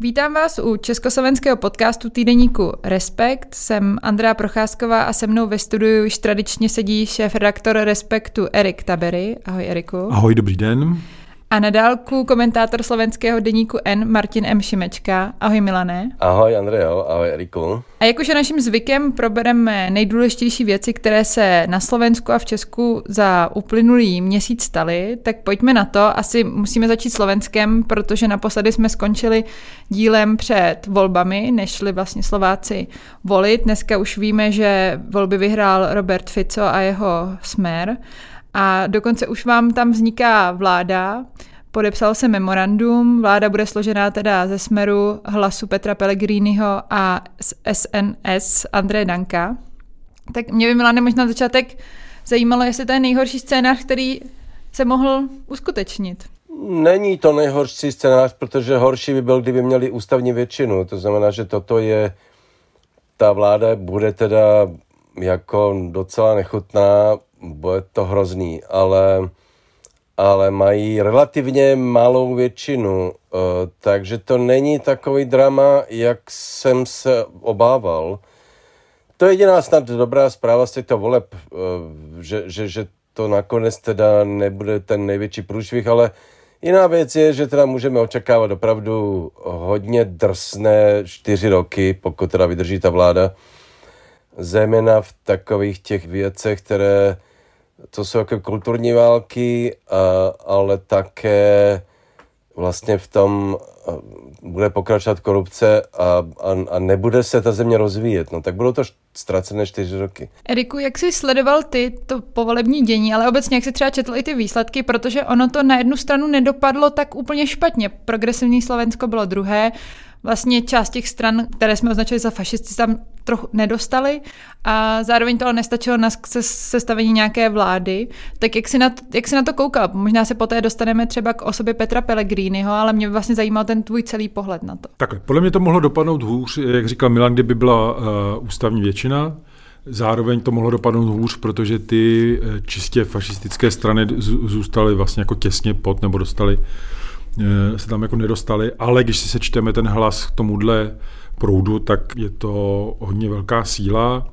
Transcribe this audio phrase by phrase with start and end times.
[0.00, 3.54] Vítám vás u československého podcastu týdeníku Respekt.
[3.54, 9.36] Jsem Andrea Procházková a se mnou ve studiu již tradičně sedí šéf-redaktor Respektu Erik Tabery.
[9.44, 10.12] Ahoj Eriku.
[10.12, 10.98] Ahoj, dobrý den.
[11.50, 14.60] A na dálku komentátor slovenského deníku N Martin M.
[14.60, 15.32] Šimečka.
[15.40, 16.10] Ahoj Milané.
[16.20, 17.82] Ahoj Andrejo, ahoj Eriku.
[18.00, 22.44] A jak už je naším zvykem, probereme nejdůležitější věci, které se na Slovensku a v
[22.44, 26.18] Česku za uplynulý měsíc staly, tak pojďme na to.
[26.18, 29.44] Asi musíme začít Slovenskem, protože naposledy jsme skončili
[29.88, 32.86] dílem před volbami, než šli vlastně Slováci
[33.24, 33.64] volit.
[33.64, 37.96] Dneska už víme, že volby vyhrál Robert Fico a jeho smer.
[38.60, 41.24] A dokonce už vám tam vzniká vláda,
[41.70, 48.66] podepsal se memorandum, vláda bude složená teda ze smeru hlasu Petra Pellegriniho a z SNS
[48.72, 49.56] Andreje Danka.
[50.34, 51.78] Tak mě by Milane možná začátek
[52.26, 54.20] zajímalo, jestli to je nejhorší scénář, který
[54.72, 56.24] se mohl uskutečnit.
[56.68, 60.84] Není to nejhorší scénář, protože horší by byl, kdyby měli ústavní většinu.
[60.84, 62.14] To znamená, že toto je,
[63.16, 64.70] ta vláda bude teda
[65.20, 69.28] jako docela nechutná, bude to hrozný, ale,
[70.16, 73.38] ale mají relativně malou většinu, uh,
[73.80, 78.18] takže to není takový drama, jak jsem se obával.
[79.16, 81.58] To je jediná snad dobrá zpráva z těchto voleb, uh,
[82.22, 82.86] že, že, že
[83.18, 86.10] to nakonec teda nebude ten největší průšvih, ale
[86.62, 92.80] jiná věc je, že teda můžeme očekávat opravdu hodně drsné čtyři roky, pokud teda vydrží
[92.80, 93.34] ta vláda,
[94.36, 97.16] zejména v takových těch věcech, které
[97.90, 99.98] to jsou jako kulturní války, a,
[100.46, 101.82] ale také
[102.56, 103.58] vlastně v tom
[104.42, 106.24] bude pokračovat korupce a, a,
[106.70, 108.32] a nebude se ta země rozvíjet.
[108.32, 108.82] No tak budou to
[109.14, 110.28] ztracené čtyři roky.
[110.48, 114.22] Eriku, jak jsi sledoval ty to povolební dění, ale obecně jak jsi třeba četl i
[114.22, 117.88] ty výsledky, protože ono to na jednu stranu nedopadlo tak úplně špatně.
[117.88, 119.72] Progresivní Slovensko bylo druhé,
[120.22, 122.98] vlastně část těch stran, které jsme označili za fašisty, tam
[123.28, 124.20] trochu nedostali
[124.64, 126.08] a zároveň to ale nestačilo na
[126.40, 128.08] sestavení nějaké vlády.
[128.38, 129.90] Tak jak si, na to, jak si na to koukal?
[129.92, 133.82] Možná se poté dostaneme třeba k osobě Petra Pellegriniho, ale mě by vlastně zajímal ten
[133.82, 134.88] tvůj celý pohled na to.
[134.96, 138.04] Takhle, podle mě to mohlo dopadnout hůř, jak říkal Milan, kdyby byla uh,
[138.40, 139.36] ústavní většina,
[139.90, 144.06] Zároveň to mohlo dopadnout hůř, protože ty eh, čistě fašistické strany
[144.44, 146.58] zůstaly vlastně jako těsně pod nebo dostali
[147.40, 150.94] Eh, se tam jako nedostali, ale když si sečteme ten hlas k tomuhle
[151.38, 154.26] proudu, tak je to hodně velká síla.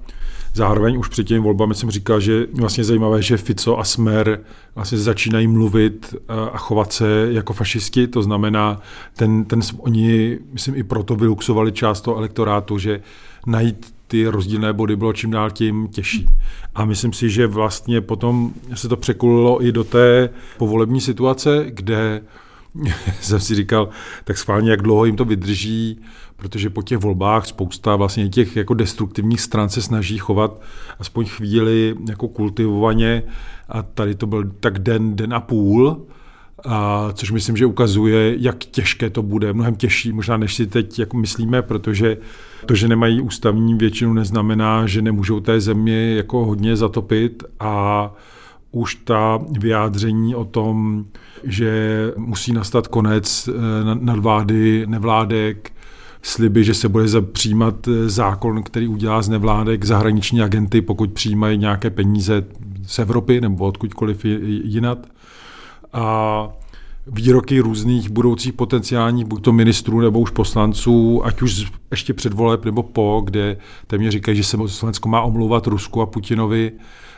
[0.54, 4.40] Zároveň už před těmi volbami jsem říkal, že vlastně zajímavé, že Fico a Smer
[4.76, 8.82] vlastně začínají mluvit eh, a chovat se jako fašisti, to znamená,
[9.16, 13.02] ten, ten, oni, myslím, i proto vyluxovali část toho elektorátu, že
[13.48, 16.28] najít ty rozdílné body bylo čím dál tím těžší.
[16.76, 22.22] A myslím si, že vlastně potom se to překulilo i do té povolební situace, kde
[23.22, 23.90] jsem si říkal,
[24.24, 26.02] tak schválně, jak dlouho jim to vydrží,
[26.36, 30.62] protože po těch volbách spousta vlastně těch jako destruktivních stran se snaží chovat
[31.00, 33.24] aspoň chvíli jako kultivovaně.
[33.70, 36.06] A tady to byl tak den, den a půl,
[36.66, 41.00] a což myslím, že ukazuje, jak těžké to bude, mnohem těžší, možná než si teď
[41.00, 42.18] jako myslíme, protože
[42.66, 47.44] to, že nemají ústavní většinu, neznamená, že nemůžou té země jako hodně zatopit.
[47.60, 48.14] A
[48.72, 51.06] už ta vyjádření o tom,
[51.44, 53.52] že musí nastat konec eh,
[53.94, 55.72] nadvlády, nevládek,
[56.26, 61.58] sliby, že se bude přijímat eh, zákon, který udělá z nevládek zahraniční agenty, pokud přijímají
[61.58, 62.44] nějaké peníze
[62.86, 64.26] z Evropy nebo odkudkoliv
[64.64, 64.98] jinat.
[65.94, 66.48] A
[67.08, 72.66] výroky různých budoucích potenciálních, buď to ministrů nebo už poslanců, ať už ještě před voleb
[72.66, 76.72] nebo po, kde téměř říkají, že se Slovensko má omlouvat Rusku a Putinovi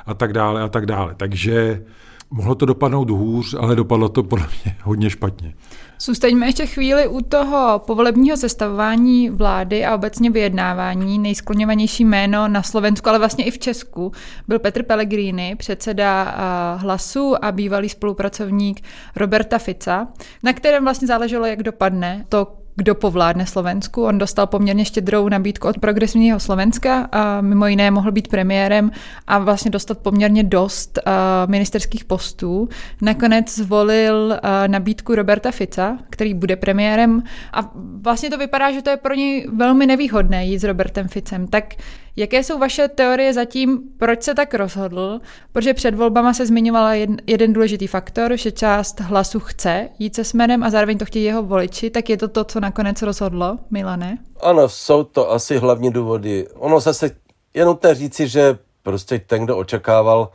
[0.06, 1.16] a tak dále a tak dále.
[1.18, 1.84] Takže
[2.32, 5.54] mohlo to dopadnout hůř, ale dopadlo to podle mě hodně špatně.
[6.00, 11.20] Zůstaňme ještě chvíli u toho povolebního sestavování vlády a obecně vyjednávání.
[11.20, 14.12] Nejskloněvanější jméno na Slovensku, ale vlastně i v Česku,
[14.48, 16.36] byl Petr Pellegrini, předseda
[16.78, 18.82] Hlasu a bývalý spolupracovník
[19.16, 20.08] Roberta Fica,
[20.44, 24.04] na kterém vlastně záleželo, jak dopadne to kdo povládne Slovensku.
[24.04, 28.92] On dostal poměrně štědrou nabídku od progresivního Slovenska a mimo jiné mohl být premiérem
[29.28, 31.12] a vlastně dostat poměrně dost uh,
[31.50, 32.70] ministerských postů.
[33.02, 37.72] Nakonec zvolil uh, nabídku Roberta Fica, který bude premiérem a
[38.02, 41.48] vlastně to vypadá, že to je pro něj velmi nevýhodné jít s Robertem Ficem.
[41.48, 41.74] Tak
[42.20, 45.20] Jaké jsou vaše teorie zatím, proč se tak rozhodl?
[45.52, 50.24] Protože před volbama se zmiňovala jeden, jeden důležitý faktor, že část hlasu chce jít se
[50.24, 54.18] směrem a zároveň to chtějí jeho voliči, tak je to to, co nakonec rozhodlo, Milane?
[54.42, 56.48] Ano, jsou to asi hlavní důvody.
[56.56, 57.12] Ono zase
[57.54, 60.30] je nutné říci, že prostě ten, kdo očekával,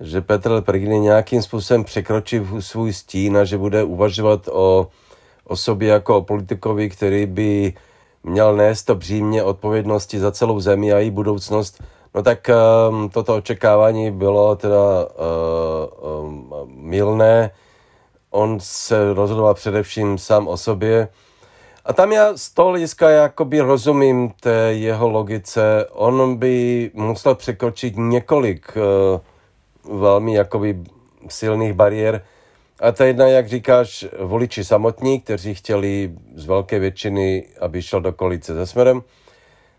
[0.00, 4.88] že Petr Pellegrini nějakým způsobem překročí svůj stín a že bude uvažovat o
[5.44, 7.74] osobě jako politikovi, který by
[8.22, 11.82] měl nést břímě odpovědnosti za celou zemi a její budoucnost,
[12.14, 12.50] no tak
[12.90, 15.06] um, toto očekávání bylo teda
[16.00, 17.50] uh, um, milné.
[18.30, 21.08] On se rozhodoval především sám o sobě.
[21.84, 25.86] A tam já z toho hlediska jakoby rozumím té jeho logice.
[25.92, 28.76] On by musel překročit několik
[29.84, 30.80] uh, velmi jakoby
[31.28, 32.22] silných bariér,
[32.80, 38.12] a ta jedna, jak říkáš, voliči samotní, kteří chtěli z velké většiny, aby šel do
[38.12, 39.02] koalice se Smerem.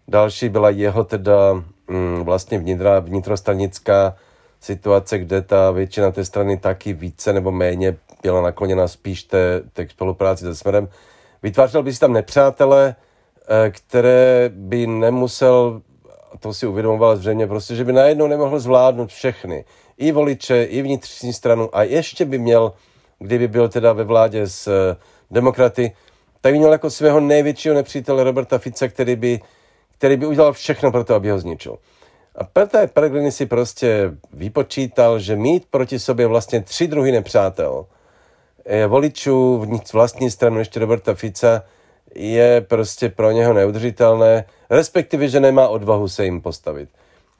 [0.07, 1.53] Další byla jeho teda
[1.87, 4.15] mm, vlastně vnitra, vnitrostranická
[4.59, 9.87] situace, kde ta většina té strany taky více nebo méně byla nakloněna spíš té, té
[9.89, 10.89] spolupráci se Smerem.
[11.43, 12.95] Vytvářel by si tam nepřátele,
[13.65, 15.81] eh, které by nemusel,
[16.39, 19.65] to si uvědomoval zřejmě, prostě, že by najednou nemohl zvládnout všechny.
[19.97, 22.73] I voliče, i vnitřní stranu a ještě by měl
[23.21, 24.73] kdyby byl teda ve vládě s uh,
[25.31, 25.91] demokraty,
[26.41, 29.39] tak by měl jako svého největšího nepřítele Roberta Fica, který by,
[29.97, 31.77] který by udělal všechno pro to, aby ho zničil.
[32.35, 37.85] A Peter Pellegrini si prostě vypočítal, že mít proti sobě vlastně tři druhy nepřátel,
[38.65, 41.63] je voličů v vlastní stranu ještě Roberta Fica,
[42.15, 46.89] je prostě pro něho neudržitelné, respektive, že nemá odvahu se jim postavit.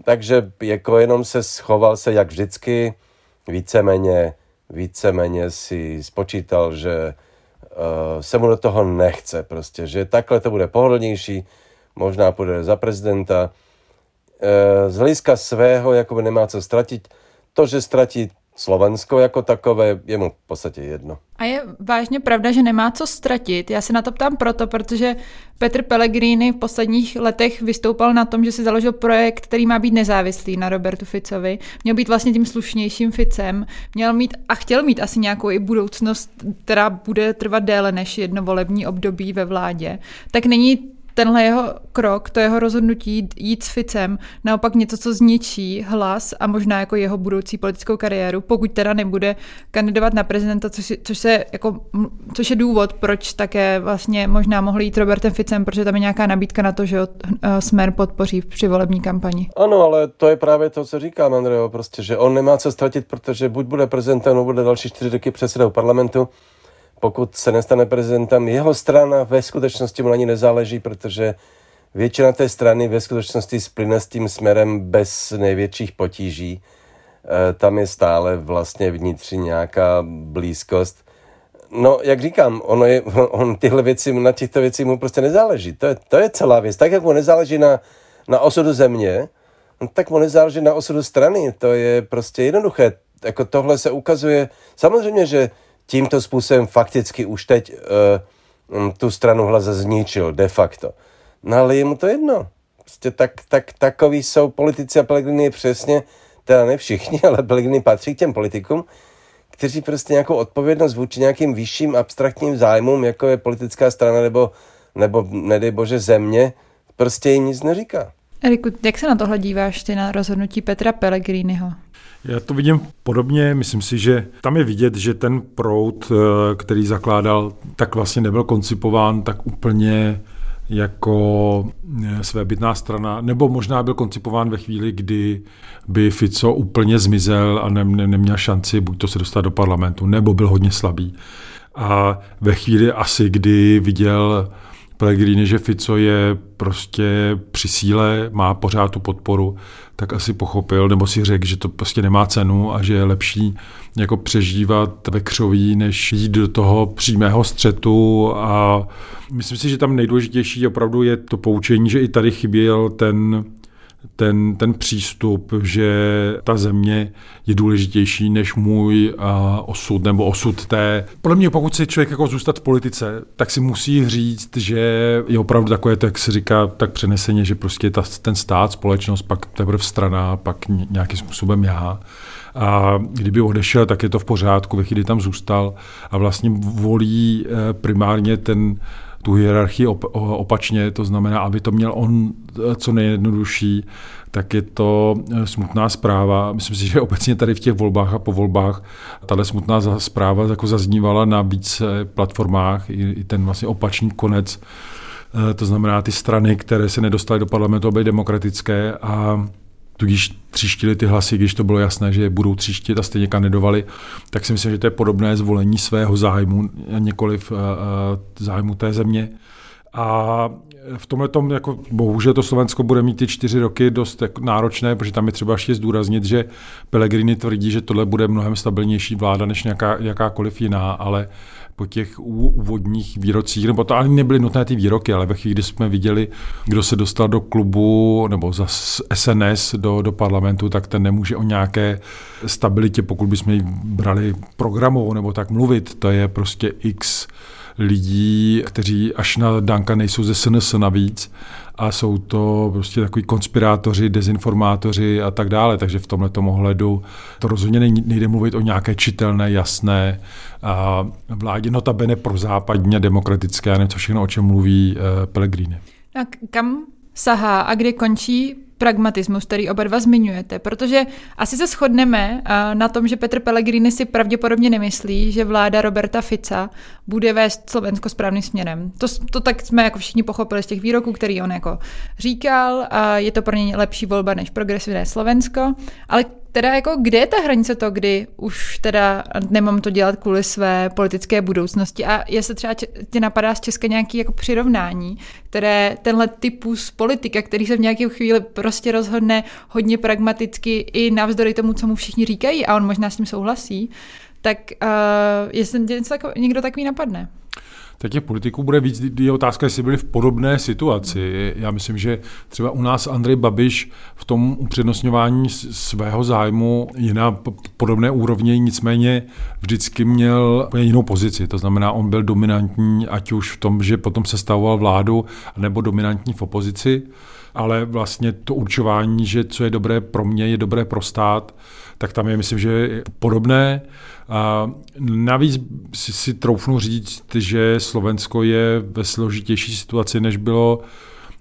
[0.04, 2.94] Takže jako jenom se schoval se jak vždycky,
[3.48, 4.34] víceméně
[4.74, 10.68] víceméně si spočítal, že uh, se mu do toho nechce prostě, že takhle to bude
[10.68, 11.48] pohodlnější,
[11.96, 13.52] možná půjde za prezidenta.
[14.42, 17.08] Uh, z hlediska svého jakoby nemá co ztratit.
[17.54, 21.18] To, že ztratí Slovensko jako takové je mu v podstatě jedno.
[21.38, 23.72] A je vážně pravda, že nemá co ztratit.
[23.72, 25.16] Já se na to ptám proto, protože
[25.58, 29.94] Petr Pellegrini v posledních letech vystoupal na tom, že si založil projekt, který má být
[29.94, 31.60] nezávislý na Robertu Ficovi.
[31.84, 33.66] Měl být vlastně tím slušnějším Ficem.
[33.96, 36.32] Měl mít a chtěl mít asi nějakou i budoucnost,
[36.66, 40.00] která bude trvat déle než jedno volební období ve vládě.
[40.32, 45.82] Tak není tenhle jeho krok, to jeho rozhodnutí jít s Ficem, naopak něco, co zničí
[45.82, 49.36] hlas a možná jako jeho budoucí politickou kariéru, pokud teda nebude
[49.72, 51.80] kandidovat na prezidenta, což, což, se jako,
[52.34, 56.28] což je důvod, proč také vlastně možná mohl jít Robertem Ficem, protože tam je nějaká
[56.28, 57.00] nabídka na to, že
[57.42, 59.50] eh, Smer podpoří při volební kampani.
[59.56, 63.08] Ano, ale to je právě to, co říkám, Andreo, prostě, že on nemá co ztratit,
[63.08, 66.30] protože buď bude prezidentem, nebo bude další čtyři roky předsedou parlamentu,
[67.02, 71.36] pokud se nestane prezidentem, jeho strana ve skutečnosti mu ani nezáleží, protože
[71.96, 76.62] většina té strany ve skutečnosti splyne s tím směrem bez největších potíží.
[76.62, 80.98] E, tam je stále vlastně vnitřní nějaká blízkost.
[81.72, 83.02] No, jak říkám, ono je,
[83.42, 85.74] on tyhle věci, na těchto věcích mu prostě nezáleží.
[85.74, 86.78] To je, to je celá věc.
[86.78, 87.80] Tak, jak mu nezáleží na,
[88.28, 89.30] na osudu země,
[89.82, 91.54] no, tak mu nezáleží na osudu strany.
[91.58, 92.94] To je prostě jednoduché.
[93.26, 94.50] Jako tohle se ukazuje.
[94.76, 95.50] Samozřejmě, že
[95.92, 100.94] tímto způsobem fakticky už teď uh, tu stranu hlaza zničil de facto.
[101.44, 102.48] No ale je mu to jedno.
[102.80, 106.04] Prostě tak, tak, takový jsou politici a Pellegrini je přesně,
[106.46, 108.86] teda ne všichni, ale Pellegrini patří k těm politikům,
[109.50, 114.52] kteří prostě nějakou odpovědnost vůči nějakým vyšším abstraktním zájmům, jako je politická strana nebo,
[114.96, 116.54] nebo nedej bože země,
[116.96, 118.12] prostě jim nic neříká.
[118.44, 121.74] Eriku, jak se na tohle díváš ty na rozhodnutí Petra Pellegriniho?
[122.26, 126.86] Já to vidím podobně, myslím si, že tam je vidět, že ten proud, eh, který
[126.86, 130.22] zakládal, tak vlastně nebyl koncipován tak úplně
[130.70, 131.66] jako
[132.06, 135.42] eh, svébytná strana, nebo možná byl koncipován ve chvíli, kdy
[135.88, 140.06] by Fico úplně zmizel a ne, ne, neměl šanci buď to se dostat do parlamentu,
[140.06, 141.14] nebo byl hodně slabý.
[141.76, 144.52] A ve chvíli asi, kdy viděl
[145.02, 149.56] Pellegrini, že Fico je prostě při síle, má pořád tu podporu,
[149.96, 153.56] tak asi pochopil, nebo si řekl, že to prostě nemá cenu a že je lepší
[153.98, 158.32] jako přežívat ve křoví, než jít do toho přímého střetu.
[158.36, 158.88] A
[159.32, 163.46] myslím si, že tam nejdůležitější opravdu je to poučení, že i tady chyběl ten
[164.16, 165.94] ten, ten přístup, že
[166.44, 167.12] ta země
[167.48, 169.24] je důležitější než můj uh,
[169.66, 171.06] osud nebo osud té.
[171.22, 174.80] Podle mě, pokud si člověk jako zůstat v politice, tak si musí říct, že
[175.28, 179.46] je opravdu takové, tak se říká tak přeneseně, že prostě ta, ten stát, společnost, pak
[179.46, 180.58] teprve strana, pak
[180.90, 182.00] nějakým způsobem já.
[182.56, 185.74] A kdyby odešel, tak je to v pořádku, ve chvíli tam zůstal
[186.12, 188.76] a vlastně volí eh, primárně ten
[189.22, 193.86] tu hierarchii op, opačně, to znamená, aby to měl on eh, co nejjednodušší,
[194.32, 196.54] tak je to eh, smutná zpráva.
[196.54, 198.84] Myslím si, že obecně tady v těch volbách a po volbách
[199.26, 201.82] tahle smutná zpráva jako zaznívala na víc
[202.14, 204.60] platformách, i, i ten vlastně opačný konec,
[205.50, 209.46] eh, to znamená ty strany, které se nedostaly do parlamentu, aby demokratické a
[210.02, 213.86] tudíž tříštili ty hlasy, když to bylo jasné, že budou tříštit a stejně kandidovali,
[214.30, 217.58] tak si myslím, že to je podobné zvolení svého zájmu, nikoliv uh,
[218.40, 219.30] zájmu té země.
[219.94, 220.50] A
[220.98, 224.96] v tomhle tom, jako bohužel to Slovensko bude mít ty čtyři roky dost jako náročné,
[224.96, 226.46] protože tam je třeba ještě zdůraznit, že
[226.90, 231.28] Pellegrini tvrdí, že tohle bude mnohem stabilnější vláda než nějaká, jakákoliv jiná, ale
[231.82, 235.64] po těch úvodních výrocích, nebo to ani nebyly nutné ty výroky, ale ve chvíli, kdy
[235.64, 236.28] jsme viděli,
[236.66, 238.66] kdo se dostal do klubu nebo za
[239.14, 242.00] SNS do, do parlamentu, tak ten nemůže o nějaké
[242.46, 247.28] stabilitě, pokud bychom ji brali programovou nebo tak mluvit, to je prostě x
[247.82, 251.32] lidí, kteří až na Danka nejsou ze SNS navíc
[251.76, 255.78] a jsou to prostě takový konspirátoři, dezinformátoři a tak dále.
[255.78, 257.02] Takže v tomhle ohledu
[257.40, 260.20] to rozhodně nejde mluvit o nějaké čitelné, jasné
[260.64, 265.80] a vládě notabene pro západně demokratické, nevím, co všechno, o čem mluví uh, Pellegrini.
[266.16, 266.20] A
[266.50, 271.02] kam sahá a kde končí pragmatismus, který oba dva zmiňujete, protože
[271.38, 272.42] asi se shodneme
[272.74, 276.70] na tom, že Petr Pellegrini si pravděpodobně nemyslí, že vláda Roberta Fica
[277.08, 278.92] bude vést Slovensko správným směrem.
[278.98, 281.80] To, to tak jsme jako všichni pochopili z těch výroků, který on jako
[282.20, 285.74] říkal, a je to pro něj lepší volba než progresivné Slovensko,
[286.10, 290.44] ale teda jako kde je ta hranice to, kdy už teda nemám to dělat kvůli
[290.44, 292.06] své politické budoucnosti?
[292.06, 292.74] A jestli třeba
[293.10, 298.10] tě napadá z Česka nějaký jako přirovnání, které tenhle typus politika, který se v nějaké
[298.10, 303.10] chvíli prostě rozhodne hodně pragmaticky i navzdory tomu, co mu všichni říkají a on možná
[303.10, 303.90] s tím souhlasí,
[304.42, 304.88] tak uh,
[305.52, 307.30] jestli něco někdo takový napadne
[308.02, 309.02] tak těch politiků bude víc.
[309.20, 311.54] Je otázka, jestli byli v podobné situaci.
[311.56, 317.38] Já myslím, že třeba u nás Andrej Babiš v tom upřednostňování svého zájmu je na
[317.78, 319.24] podobné úrovni, nicméně
[319.60, 321.48] vždycky měl jinou pozici.
[321.48, 325.26] To znamená, on byl dominantní, ať už v tom, že potom sestavoval vládu,
[325.58, 327.04] nebo dominantní v opozici
[327.56, 331.56] ale vlastně to určování, že co je dobré pro mě, je dobré pro stát,
[331.98, 333.82] tak tam je, myslím, že podobné.
[334.32, 335.62] A navíc
[335.94, 340.82] si, si troufnu říct, že Slovensko je ve složitější situaci, než bylo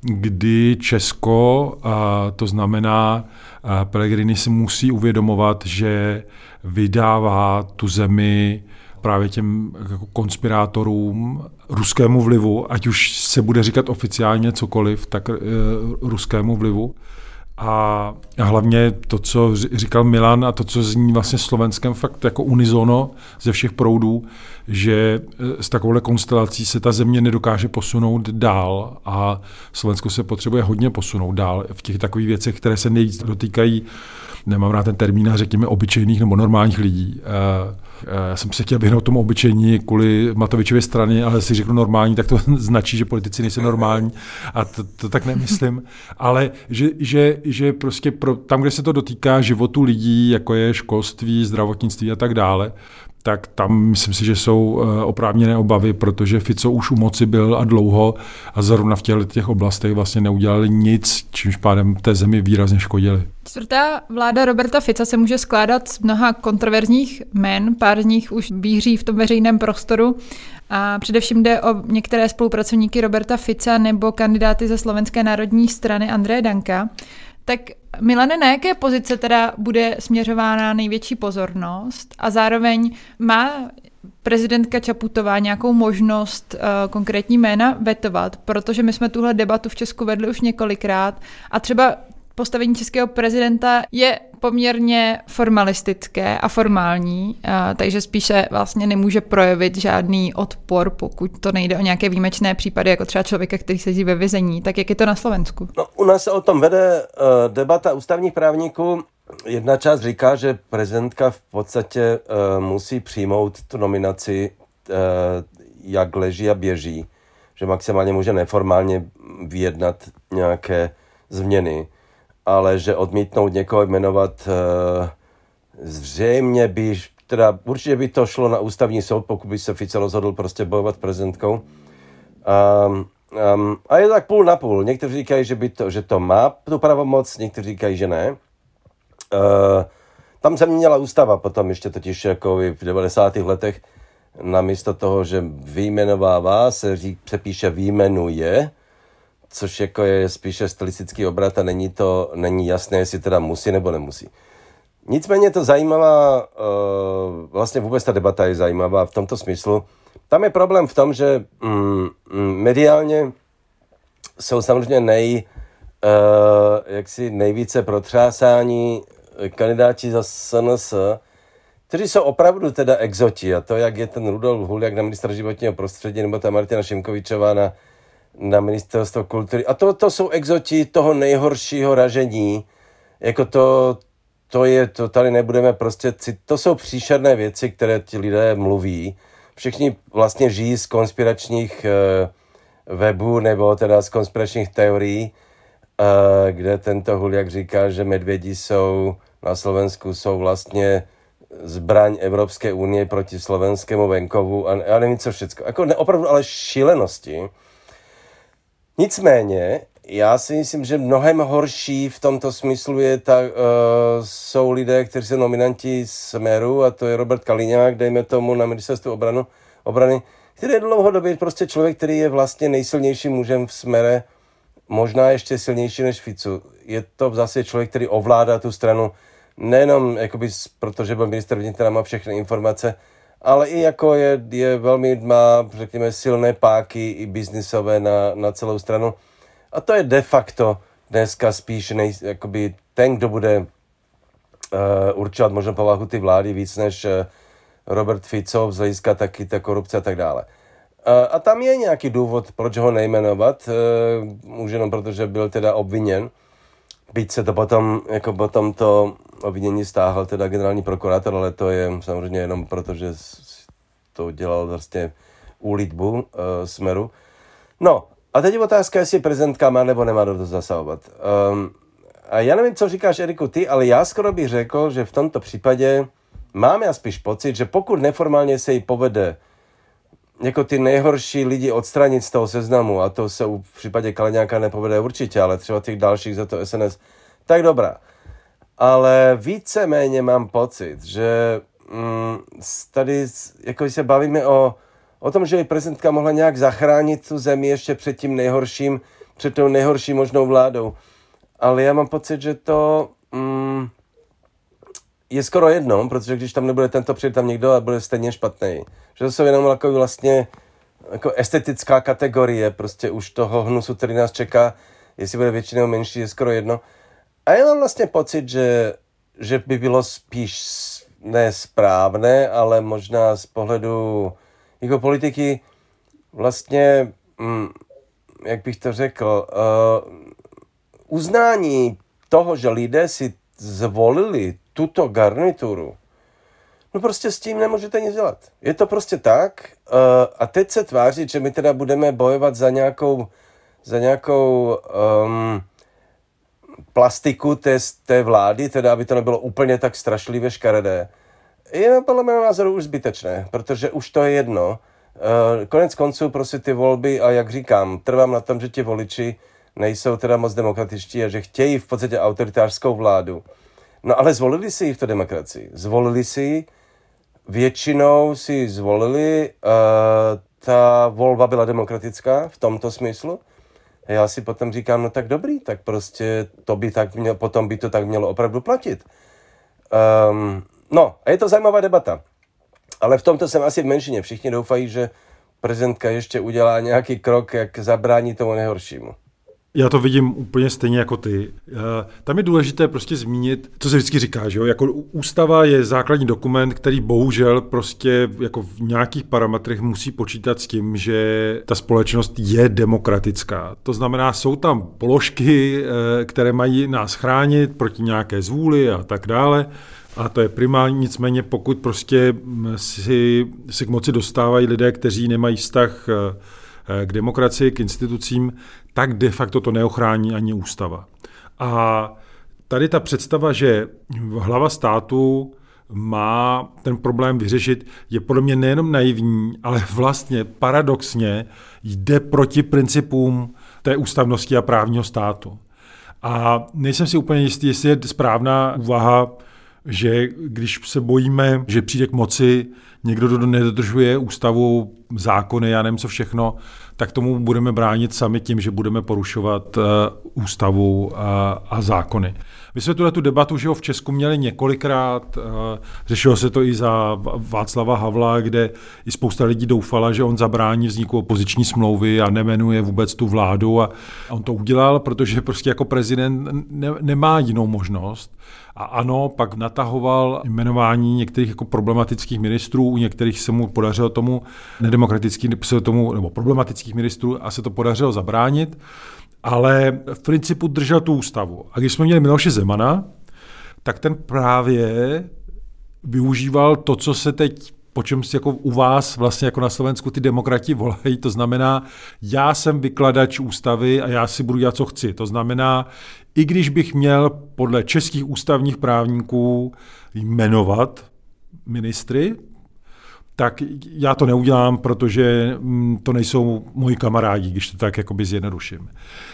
[0.02, 3.24] kdy Česko, a to znamená
[3.62, 6.24] a Pellegrini si musí uvědomovat, že
[6.64, 8.62] vydává tu zemi
[9.00, 15.34] právě těm jako konspirátorům, ruskému vlivu, ať už se bude říkat oficiálně cokoliv, tak e,
[16.00, 16.94] ruskému vlivu.
[17.60, 23.10] A hlavně to, co říkal Milan a to, co zní vlastně slovenskem fakt jako unizono
[23.40, 24.24] ze všech proudů,
[24.70, 25.20] že
[25.58, 29.40] e, s takovouhle konstelací se ta země nedokáže posunout dál a
[29.72, 33.82] Slovensko se potřebuje hodně posunout dál v těch takových věcech, které se nejvíc dotýkají,
[34.46, 37.20] nemám rád ten termín, řekněme, obyčejných nebo normálních lidí.
[38.28, 42.26] Já jsem se chtěl vyhnout tomu obyčejní kvůli Matovičově straně, ale si řeknu normální, tak
[42.26, 44.12] to značí, že politici nejsou normální
[44.54, 45.82] a to, to tak nemyslím.
[46.18, 50.74] Ale že, že, že prostě pro, tam, kde se to dotýká životu lidí, jako je
[50.74, 52.72] školství, zdravotnictví a tak dále,
[53.22, 57.56] tak tam myslím si, že jsou eh, oprávněné obavy, protože Fico už u moci byl
[57.56, 58.14] a dlouho
[58.54, 63.22] a zrovna v těch, těch oblastech vlastně neudělali nic, čímž pádem té zemi výrazně škodili.
[63.44, 68.52] Čtvrtá vláda Roberta Fica se může skládat z mnoha kontroverzních men, pár z nich už
[68.52, 70.16] bíří v tom veřejném prostoru
[70.70, 76.42] a především jde o některé spolupracovníky Roberta Fica nebo kandidáty ze Slovenské národní strany Andreje
[76.42, 76.88] Danka.
[77.50, 77.60] Tak
[78.00, 82.14] Milane, na jaké pozice teda bude směřována největší pozornost?
[82.18, 83.70] A zároveň má
[84.22, 90.04] prezidentka Čaputová nějakou možnost uh, konkrétní jména vetovat, protože my jsme tuhle debatu v Česku
[90.04, 91.96] vedli už několikrát a třeba
[92.34, 97.36] postavení českého prezidenta je poměrně formalistické a formální,
[97.76, 103.04] takže spíše vlastně nemůže projevit žádný odpor, pokud to nejde o nějaké výjimečné případy, jako
[103.04, 104.62] třeba člověka, který sedí ve vězení.
[104.62, 105.68] Tak jak je to na Slovensku?
[105.76, 109.04] No, u nás se o tom vede uh, debata ústavních právníků.
[109.46, 114.52] Jedna část říká, že prezidentka v podstatě uh, musí přijmout tu nominaci,
[115.84, 117.06] jak leží a běží,
[117.54, 119.04] že maximálně může neformálně
[119.46, 120.90] vyjednat nějaké
[121.28, 121.88] změny
[122.56, 125.10] ale že odmítnout někoho jmenovat eh,
[125.82, 130.32] zřejmě by, teda určitě by to šlo na ústavní soud, pokud by se Fice rozhodl
[130.32, 131.60] prostě bojovat prezidentkou.
[132.86, 133.08] Um,
[133.54, 134.84] um, a je tak půl na půl.
[134.84, 138.30] Někteří říkají, že, by to, že to má tu pravomoc, někteří říkají, že ne.
[138.30, 139.84] Uh,
[140.40, 143.36] tam se měla ústava potom ještě totiž jako v 90.
[143.36, 143.80] letech
[144.42, 148.70] namísto toho, že vyjmenovává, se řík, přepíše výjmenuje,
[149.50, 153.90] což jako je spíše stylistický obrat a není to, není jasné, jestli teda musí nebo
[153.90, 154.28] nemusí.
[155.08, 159.84] Nicméně to zajímavá, uh, vlastně vůbec ta debata je zajímavá v tomto smyslu.
[160.28, 163.32] Tam je problém v tom, že mm, mm mediálně
[164.40, 165.44] jsou samozřejmě nej
[166.86, 169.02] jaksi nejvíce protřásání
[169.54, 170.94] kandidáti za SNS,
[171.88, 175.72] kteří jsou opravdu teda exoti, a to, jak je ten Rudolf Huliak na ministra životního
[175.72, 177.72] prostředí, nebo ta Martina Šimkovičová na,
[178.40, 179.66] na ministerstvo kultury.
[179.66, 182.64] A to, to jsou exoti toho nejhoršího ražení,
[183.20, 183.98] jako to,
[184.48, 189.16] to je, to tady nebudeme prostě, to jsou příšerné věci, které ti lidé mluví.
[189.54, 191.86] Všichni vlastně žijí z konspiračních
[192.88, 195.32] uh, webů nebo teda z konspiračních teorií,
[196.00, 201.08] uh, kde tento Huliak říká, že medvědi jsou na Slovensku jsou vlastně
[201.62, 205.66] zbraň Evropské unie proti slovenskému venkovu a já nevím co všechno.
[205.66, 207.48] Jako ne, opravdu ale šílenosti.
[208.98, 213.46] Nicméně, já si myslím, že mnohem horší v tomto smyslu je ta, uh,
[214.24, 219.12] jsou lidé, kteří jsou nominanti Smeru a to je Robert Kaliňák, dejme tomu na ministerstvu
[219.12, 219.46] obranu,
[219.84, 220.22] obrany,
[220.54, 224.22] který je dlouhodobě prostě člověk, který je vlastně nejsilnějším mužem v Smere,
[224.88, 226.62] možná ještě silnější než Ficu.
[226.84, 229.10] Je to zase člověk, který ovládá tu stranu
[229.56, 232.94] nejenom jakoby, protože byl minister vnitra, má všechny informace,
[233.42, 238.78] ale i jako je, je velmi, má, řekněme, silné páky i biznisové na, na celou
[238.78, 239.14] stranu.
[239.72, 240.76] A to je de facto
[241.10, 243.66] dneska spíš nej, jakoby ten, kdo bude uh,
[245.14, 247.10] určovat možná povahu ty vlády víc než uh,
[247.86, 250.44] Robert Fico z hlediska taky ta korupce a tak dále.
[250.44, 253.68] Uh, a tam je nějaký důvod, proč ho nejmenovat,
[254.48, 256.30] uh, už jenom protože byl teda obviněn.
[257.12, 261.90] Byť se to potom, jako potom to obvinění stáhl teda generální prokurátor, ale to je
[262.00, 263.14] samozřejmě jenom proto, že
[264.12, 265.12] to dělal vlastně
[265.58, 266.20] úlitbu uh,
[266.64, 267.10] smeru.
[267.80, 268.04] No,
[268.34, 271.00] a teď je otázka, jestli prezidentka má nebo nemá do toho zasahovat.
[271.52, 271.70] Um,
[272.30, 275.40] a já nevím, co říkáš, Eriku, ty, ale já skoro bych řekl, že v tomto
[275.40, 276.06] případě
[276.54, 279.36] mám já spíš pocit, že pokud neformálně se jí povede
[280.42, 285.00] jako ty nejhorší lidi odstranit z toho seznamu, a to se v případě Kaleňáka nepovede
[285.00, 286.98] určitě, ale třeba těch dalších za to SNS,
[287.46, 287.96] tak dobrá
[288.80, 291.60] ale víceméně mám pocit, že
[291.90, 292.38] mm,
[292.90, 293.26] tady,
[293.64, 294.74] jako se bavíme o,
[295.18, 299.00] o tom, že by prezidentka mohla nějak zachránit tu zemi ještě před tím nejhorším,
[299.36, 300.94] před tou nejhorší možnou vládou.
[301.58, 303.88] Ale já mám pocit, že to mm,
[305.30, 308.84] je skoro jedno, protože když tam nebude tento, přijde tam někdo a bude stejně špatný.
[309.14, 310.48] Že to jsou jenom jako vlastně
[311.12, 314.74] jako estetická kategorie prostě už toho hnusu, který nás čeká,
[315.18, 316.80] jestli bude většinou menší, je skoro jedno.
[317.50, 318.94] A já mám vlastně pocit, že,
[319.38, 320.62] že by bylo spíš
[321.20, 324.32] nesprávné, ale možná z pohledu
[324.80, 325.60] jako politiky
[326.32, 327.68] vlastně, mm,
[328.46, 330.14] jak bych to řekl, uh,
[331.08, 335.96] uznání toho, že lidé si zvolili tuto garnituru,
[336.94, 338.38] no prostě s tím nemůžete nic dělat.
[338.62, 339.98] Je to prostě tak uh,
[340.38, 343.26] a teď se tvářit, že my teda budeme bojovat za nějakou,
[343.84, 344.78] za nějakou
[345.24, 345.62] um,
[346.92, 351.08] plastiku té, té vlády, teda aby to nebylo úplně tak strašlivě škaredé,
[351.72, 354.78] je podle mého názoru už zbytečné, protože už to je jedno.
[355.16, 359.36] Eh, konec konců prostě ty volby a jak říkám, trvám na tom, že ti voliči
[359.76, 363.42] nejsou teda moc demokratičtí a že chtějí v podstatě autoritářskou vládu.
[364.02, 365.70] No ale zvolili si ji v té demokracii.
[365.72, 366.64] Zvolili si ji,
[367.48, 369.70] většinou si zvolili, uh,
[370.58, 373.40] ta volba byla demokratická v tomto smyslu.
[374.10, 377.68] A já si potom říkám, no tak dobrý, tak prostě to by tak mělo, potom
[377.68, 379.04] by to tak mělo opravdu platit.
[380.30, 382.22] Um, no, a je to zajímavá debata.
[383.00, 384.22] Ale v tomto jsem asi v menšině.
[384.22, 385.10] Všichni doufají, že
[385.60, 389.14] prezidentka ještě udělá nějaký krok, jak zabránit tomu nejhoršímu.
[389.74, 391.52] Já to vidím úplně stejně jako ty.
[392.24, 394.64] Tam je důležité prostě zmínit, co se vždycky říká, že jo?
[394.64, 400.66] Jako ústava je základní dokument, který bohužel prostě jako v nějakých parametrech musí počítat s
[400.66, 403.76] tím, že ta společnost je demokratická.
[403.82, 409.26] To znamená, jsou tam položky, eh, které mají nás chránit proti nějaké zvůli a tak
[409.26, 409.66] dále.
[410.16, 412.34] A to je primární, nicméně pokud prostě
[412.76, 416.59] si, si k moci dostávají lidé, kteří nemají vztah eh, Eh,
[417.04, 418.52] k demokracii, k institucím,
[418.94, 421.04] tak de facto to neochrání ani ústava.
[421.58, 422.12] A
[422.68, 423.88] tady ta představa, že
[424.38, 425.52] hlava státu
[425.92, 431.46] má ten problém vyřešit, je podle mě nejenom naivní, ale vlastně paradoxně
[431.82, 435.58] jde proti principům té ústavnosti a právního státu.
[436.22, 439.30] A nejsem si úplně jistý, jestli je správná úvaha,
[439.86, 442.66] že když se bojíme, že přijde k moci
[443.04, 446.54] někdo, kdo nedodržuje ústavu, zákony, já nevím co všechno,
[446.96, 449.84] tak tomu budeme bránit sami tím, že budeme porušovat uh,
[450.34, 452.34] ústavu a, a zákony.
[452.74, 455.38] My jsme tuhle tu debatu že ho v Česku měli několikrát,
[456.06, 458.70] řešilo se to i za Václava Havla, kde
[459.06, 463.82] i spousta lidí doufala, že on zabrání vzniku opoziční smlouvy a nemenuje vůbec tu vládu
[463.82, 463.90] a
[464.30, 468.36] on to udělal, protože prostě jako prezident ne, nemá jinou možnost.
[468.76, 474.42] A ano, pak natahoval jmenování některých jako problematických ministrů, u některých se mu podařilo tomu
[474.80, 478.78] nedemokratickým, se tomu, nebo problematických ministrů a se to podařilo zabránit
[479.42, 481.64] ale v principu držel tu ústavu.
[481.72, 483.04] A když jsme měli Miloše Zemana,
[483.82, 485.24] tak ten právě
[486.04, 490.10] využíval to, co se teď po čem si jako u vás vlastně jako na Slovensku
[490.10, 491.84] ty demokrati volají, to znamená,
[492.22, 495.14] já jsem vykladač ústavy a já si budu dělat, co chci.
[495.14, 495.88] To znamená,
[496.34, 499.72] i když bych měl podle českých ústavních právníků
[500.14, 501.04] jmenovat
[501.66, 502.36] ministry,
[503.40, 508.88] tak já to neudělám, protože mm, to nejsou moji kamarádi, když to tak jakoby zjednoduším.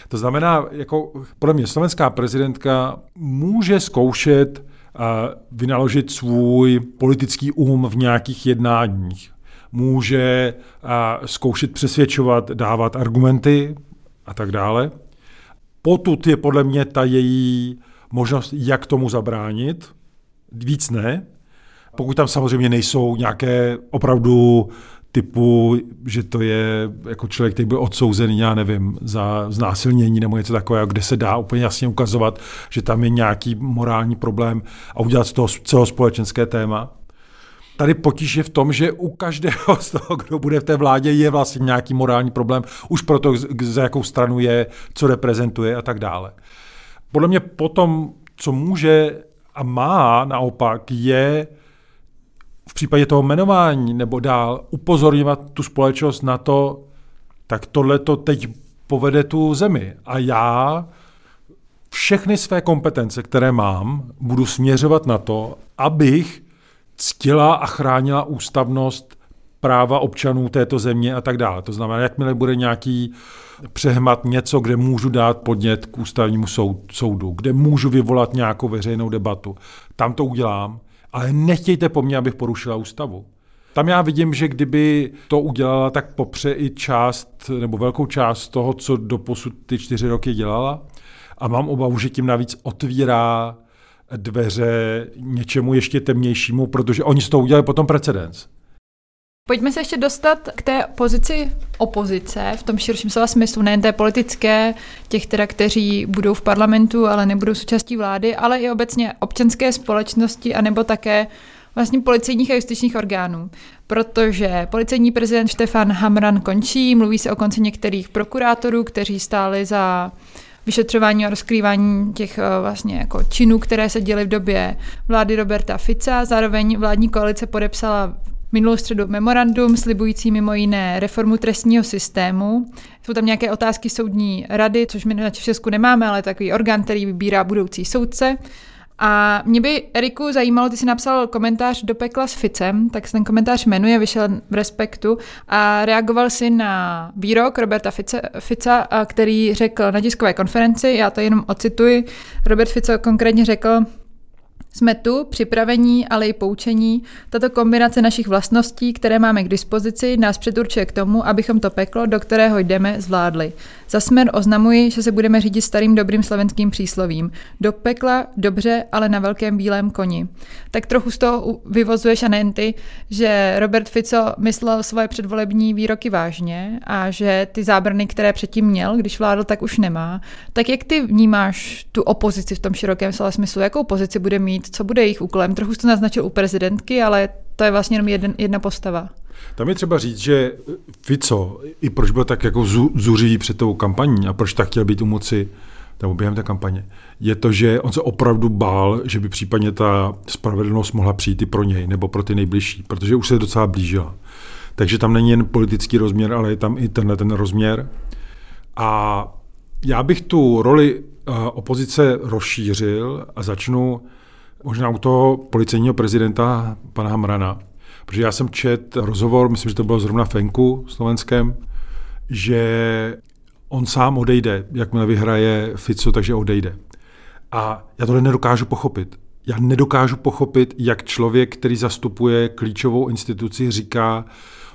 [0.08, 4.64] To znamená, jako podle mě slovenská prezidentka může zkoušet
[4.94, 9.30] a vynaložit svůj politický um v nějakých jednáních.
[9.72, 13.74] Může a zkoušet přesvědčovat, dávat argumenty
[14.26, 14.90] a tak dále.
[15.82, 17.78] Potud je podle mě ta její
[18.12, 19.88] možnost, jak tomu zabránit.
[20.52, 21.26] Víc ne,
[21.96, 24.68] pokud tam samozřejmě nejsou nějaké opravdu
[25.12, 30.52] typu, že to je jako člověk, který byl odsouzený, já nevím, za znásilnění nebo něco
[30.52, 32.38] takového, kde se dá úplně jasně ukazovat,
[32.70, 34.62] že tam je nějaký morální problém
[34.94, 36.92] a udělat z toho celospolečenské téma.
[37.76, 41.12] Tady potíž je v tom, že u každého z toho, kdo bude v té vládě,
[41.12, 45.98] je vlastně nějaký morální problém, už proto, za jakou stranu je, co reprezentuje a tak
[45.98, 46.32] dále.
[47.12, 49.18] Podle mě potom, co může
[49.54, 51.46] a má naopak, je
[52.68, 56.84] v případě toho jmenování nebo dál upozorňovat tu společnost na to,
[57.46, 58.48] tak tohle to teď
[58.86, 59.94] povede tu zemi.
[60.06, 60.86] A já
[61.90, 66.42] všechny své kompetence, které mám, budu směřovat na to, abych
[66.96, 69.16] ctila a chránila ústavnost
[69.60, 71.62] práva občanů této země a tak dále.
[71.62, 73.12] To znamená, jakmile bude nějaký
[73.72, 76.46] přehmat něco, kde můžu dát podnět k ústavnímu
[76.92, 79.56] soudu, kde můžu vyvolat nějakou veřejnou debatu,
[79.96, 80.80] tam to udělám
[81.16, 83.26] ale nechtějte po mně, abych porušila ústavu.
[83.72, 88.72] Tam já vidím, že kdyby to udělala, tak popře i část, nebo velkou část toho,
[88.74, 90.86] co do posud ty čtyři roky dělala.
[91.38, 93.56] A mám obavu, že tím navíc otvírá
[94.16, 98.46] dveře něčemu ještě temnějšímu, protože oni z toho udělali potom precedens.
[99.48, 103.92] Pojďme se ještě dostat k té pozici opozice v tom širším slova smyslu, nejen té
[103.92, 104.74] politické,
[105.08, 110.54] těch teda, kteří budou v parlamentu, ale nebudou součástí vlády, ale i obecně občanské společnosti,
[110.54, 111.26] anebo také
[111.74, 113.50] vlastně policejních a justičních orgánů.
[113.86, 120.12] Protože policejní prezident Štefan Hamran končí, mluví se o konci některých prokurátorů, kteří stáli za
[120.66, 124.76] vyšetřování a rozkrývání těch eh, vlastně jako činů, které se děly v době
[125.08, 126.24] vlády Roberta Fica.
[126.24, 128.14] Zároveň vládní koalice podepsala
[128.52, 132.66] minulou středu memorandum slibující mimo jiné reformu trestního systému.
[133.02, 137.06] Jsou tam nějaké otázky soudní rady, což my na Česku nemáme, ale takový orgán, který
[137.06, 138.38] vybírá budoucí soudce.
[138.98, 143.12] A mě by, Eriku, zajímalo, ty jsi napsal komentář do pekla s Ficem, tak se
[143.12, 149.54] ten komentář jmenuje, vyšel v Respektu a reagoval si na výrok Roberta Fice, Fica, který
[149.54, 152.04] řekl na tiskové konferenci, já to jenom ocituji,
[152.46, 153.80] Robert Fico konkrétně řekl,
[154.76, 157.02] jsme tu, připravení, ale i poučení.
[157.30, 162.06] Tato kombinace našich vlastností, které máme k dispozici, nás předurčuje k tomu, abychom to peklo,
[162.06, 163.52] do kterého jdeme, zvládli.
[163.88, 167.30] Za smer oznamuji, že se budeme řídit starým dobrým slovenským příslovím.
[167.60, 170.28] Do pekla dobře, ale na velkém bílém koni.
[170.70, 172.74] Tak trochu z toho vyvozuješ a nejen ty,
[173.10, 178.96] že Robert Fico myslel svoje předvolební výroky vážně a že ty zábrany, které předtím měl,
[178.96, 180.20] když vládl, tak už nemá.
[180.52, 183.62] Tak jak ty vnímáš tu opozici v tom širokém slova smyslu?
[183.62, 184.76] Jakou pozici bude mít?
[184.76, 185.54] Co bude jejich úkolem?
[185.54, 189.08] Trochu jsi to naznačil u prezidentky, ale to je vlastně jenom jeden, jedna postava.
[189.54, 190.52] Tam je třeba říct, že
[191.02, 195.02] Fico, i proč byl tak jako zuřivý před tou kampaní a proč tak chtěl být
[195.02, 195.48] u moci
[196.02, 196.86] nebo během té kampaně,
[197.20, 201.46] je to, že on se opravdu bál, že by případně ta spravedlnost mohla přijít i
[201.46, 204.14] pro něj nebo pro ty nejbližší, protože už se docela blížila.
[204.74, 207.88] Takže tam není jen politický rozměr, ale je tam i tenhle ten rozměr.
[208.76, 209.28] A
[209.84, 214.00] já bych tu roli eh, opozice rozšířil a začnu
[214.64, 217.58] možná u toho policejního prezidenta pana Hamrana.
[218.06, 221.56] Protože já jsem čet rozhovor, myslím, že to bylo zrovna Fenku slovenském,
[222.30, 223.18] že
[223.68, 226.76] on sám odejde, jakmile vyhraje Fico, takže odejde.
[227.52, 229.18] A já tohle nedokážu pochopit.
[229.46, 234.24] Já nedokážu pochopit, jak člověk, který zastupuje klíčovou instituci, říká,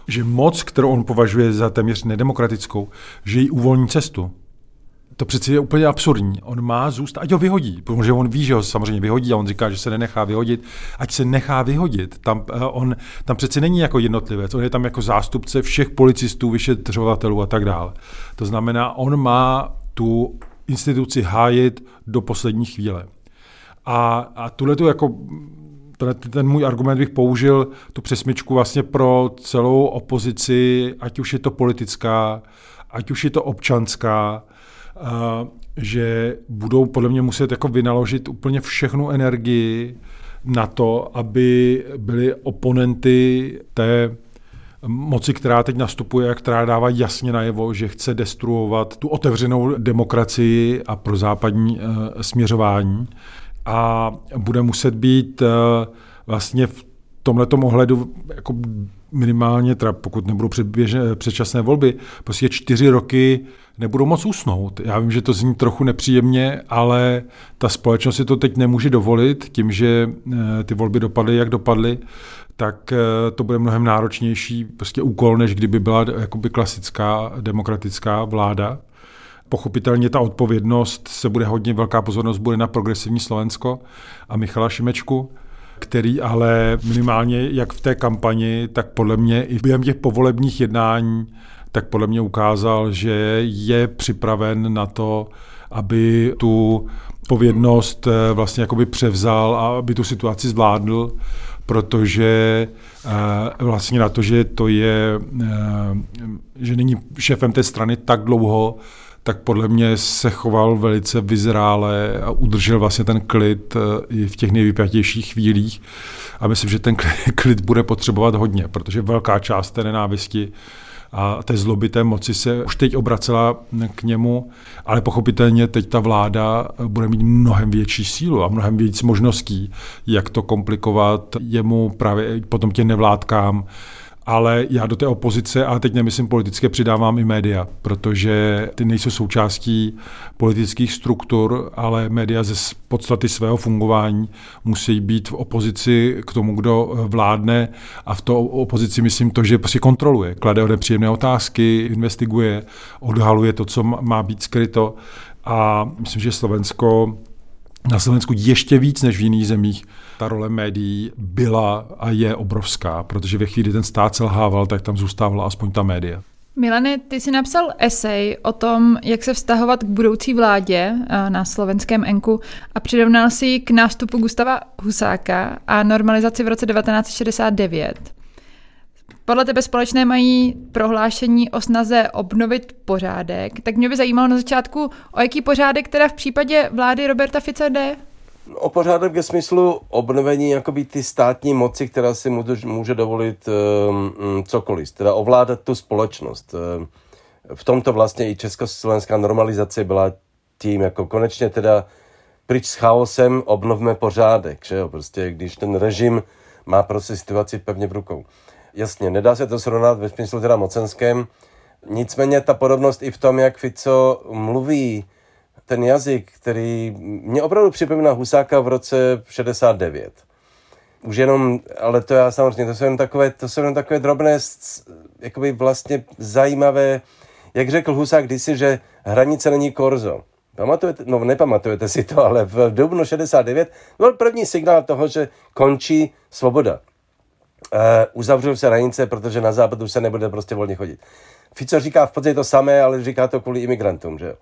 [0.08, 2.90] že moc, kterou on považuje za téměř nedemokratickou,
[3.26, 4.32] že jí uvolní cestu
[5.22, 6.42] to přeci je úplně absurdní.
[6.42, 9.48] On má zůstat, ať ho vyhodí, protože on ví, že ho samozřejmě vyhodí a on
[9.48, 10.64] říká, že se nenechá vyhodit.
[11.00, 12.18] Ať se nechá vyhodit.
[12.18, 16.50] Tam, eh, on tam přeci není jako jednotlivec, on je tam jako zástupce všech policistů,
[16.50, 17.94] vyšetřovatelů a tak dále.
[18.36, 23.06] To znamená, on má tu instituci hájit do poslední chvíle.
[23.86, 25.16] A, a tuhle tu jako
[26.30, 31.52] ten můj argument bych použil tu přesmičku vlastně pro celou opozici, ať už je to
[31.52, 32.42] politická,
[32.92, 34.44] ať už je to občanská,
[35.78, 39.98] že budou podle mě muset jako vynaložit úplně všechnu energii
[40.46, 44.16] na to, aby byli oponenty té
[44.88, 50.84] moci, která teď nastupuje a která dává jasně najevo, že chce destruovat tu otevřenou demokracii
[50.84, 53.08] a pro západní uh, směřování.
[53.66, 55.48] A bude muset být uh,
[56.28, 56.86] vlastně v
[57.24, 58.54] tomhle ohledu jako
[59.12, 63.40] minimálně, teda pokud nebudou předběžné, předčasné volby, prostě čtyři roky
[63.78, 64.80] nebudou moc usnout.
[64.80, 67.24] Já vím, že to zní trochu nepříjemně, ale
[67.58, 71.98] ta společnost si to teď nemůže dovolit tím, že eh, ty volby dopadly, jak dopadly,
[72.56, 78.80] tak eh, to bude mnohem náročnější prostě úkol, než kdyby byla jakoby klasická demokratická vláda.
[79.50, 83.80] Pochopitelně ta odpovědnost se bude hodně, velká pozornost bude na progresivní Slovensko
[84.30, 85.32] a Michala Šimečku,
[85.86, 91.28] který ale minimálně jak v té kampani, tak podle mě i během těch povolebních jednání,
[91.72, 95.30] tak podle mě ukázal, že je připraven na to,
[95.72, 96.86] aby tu
[97.28, 101.12] povědnost eh, vlastně jakoby převzal a aby tu situaci zvládl,
[101.66, 102.68] protože
[103.06, 105.48] eh, vlastně na to, že to je, eh,
[106.56, 108.76] že není šéfem té strany tak dlouho,
[109.24, 114.36] tak podle mě se choval velice vyzrále a udržel vlastně ten klid eh, i v
[114.36, 115.82] těch nejvypjatějších chvílích.
[116.40, 116.96] A myslím, že ten
[117.36, 120.52] klid bude potřebovat hodně, protože velká část té nenávisti
[121.12, 123.58] a té zloby té moci se už teď obracela
[123.96, 124.50] k němu,
[124.86, 129.72] ale pochopitelně teď ta vláda bude mít mnohem větší sílu a mnohem víc možností,
[130.08, 133.66] jak to komplikovat jemu právě potom těm nevládkám,
[134.32, 139.10] ale já do té opozice, a teď nemyslím politické, přidávám i média, protože ty nejsou
[139.10, 139.98] součástí
[140.38, 144.30] politických struktur, ale média ze podstaty svého fungování
[144.66, 147.70] musí být v opozici k tomu, kdo vládne.
[148.06, 152.64] A v to opozici myslím to, že prostě kontroluje, klade nepříjemné otázky, investiguje,
[153.00, 154.96] odhaluje to, co má být skryto.
[155.46, 157.18] A myslím, že Slovensko
[157.92, 159.86] na Slovensku ještě víc než v jiných zemích
[160.20, 164.98] ta role médií byla a je obrovská, protože ve chvíli ten stát selhával, tak tam
[164.98, 166.22] zůstávala aspoň ta média.
[166.56, 170.96] Milane, ty jsi napsal esej o tom, jak se vztahovat k budoucí vládě
[171.30, 172.40] na slovenském Enku
[172.76, 178.21] a přirovnal si ji k nástupu Gustava Husáka a normalizaci v roce 1969.
[179.32, 184.90] Podle tebe společné mají prohlášení o snaze obnovit pořádek, tak mě by zajímalo na začátku,
[185.12, 187.96] o jaký pořádek teda v případě vlády Roberta Fica jde?
[188.56, 193.50] O pořádek ve smyslu obnovení jakoby ty státní moci, která si může, může dovolit
[193.90, 196.56] um, cokoliv, teda ovládat tu společnost.
[196.78, 196.88] Um,
[197.56, 200.14] v tomto vlastně i československá normalizace byla
[200.58, 201.86] tím, jako konečně teda
[202.48, 206.24] pryč s chaosem obnovme pořádek, že jo, prostě když ten režim
[206.66, 208.26] má prostě situaci pevně v rukou.
[208.74, 211.28] Jasně, nedá se to srovnat ve smyslu teda mocenském,
[211.90, 215.06] nicméně ta podobnost i v tom, jak Fico mluví,
[215.66, 220.14] ten jazyk, který mě opravdu připomíná Husáka v roce 69.
[221.04, 224.40] Už jenom, ale to já samozřejmě, to jsou jenom takové, to jsou jenom takové drobné,
[225.20, 227.02] jakoby vlastně zajímavé,
[227.54, 230.24] jak řekl Husák kdysi, že hranice není korzo.
[230.56, 236.14] Pamatujete, no nepamatujete si to, ale v dubnu 69 byl první signál toho, že končí
[236.30, 236.80] svoboda.
[237.74, 237.80] Uh,
[238.14, 241.00] uzavřou se hranice, protože na západu se nebude prostě volně chodit.
[241.56, 244.36] Fico říká v podstatě to samé, ale říká to kvůli imigrantům, že jo.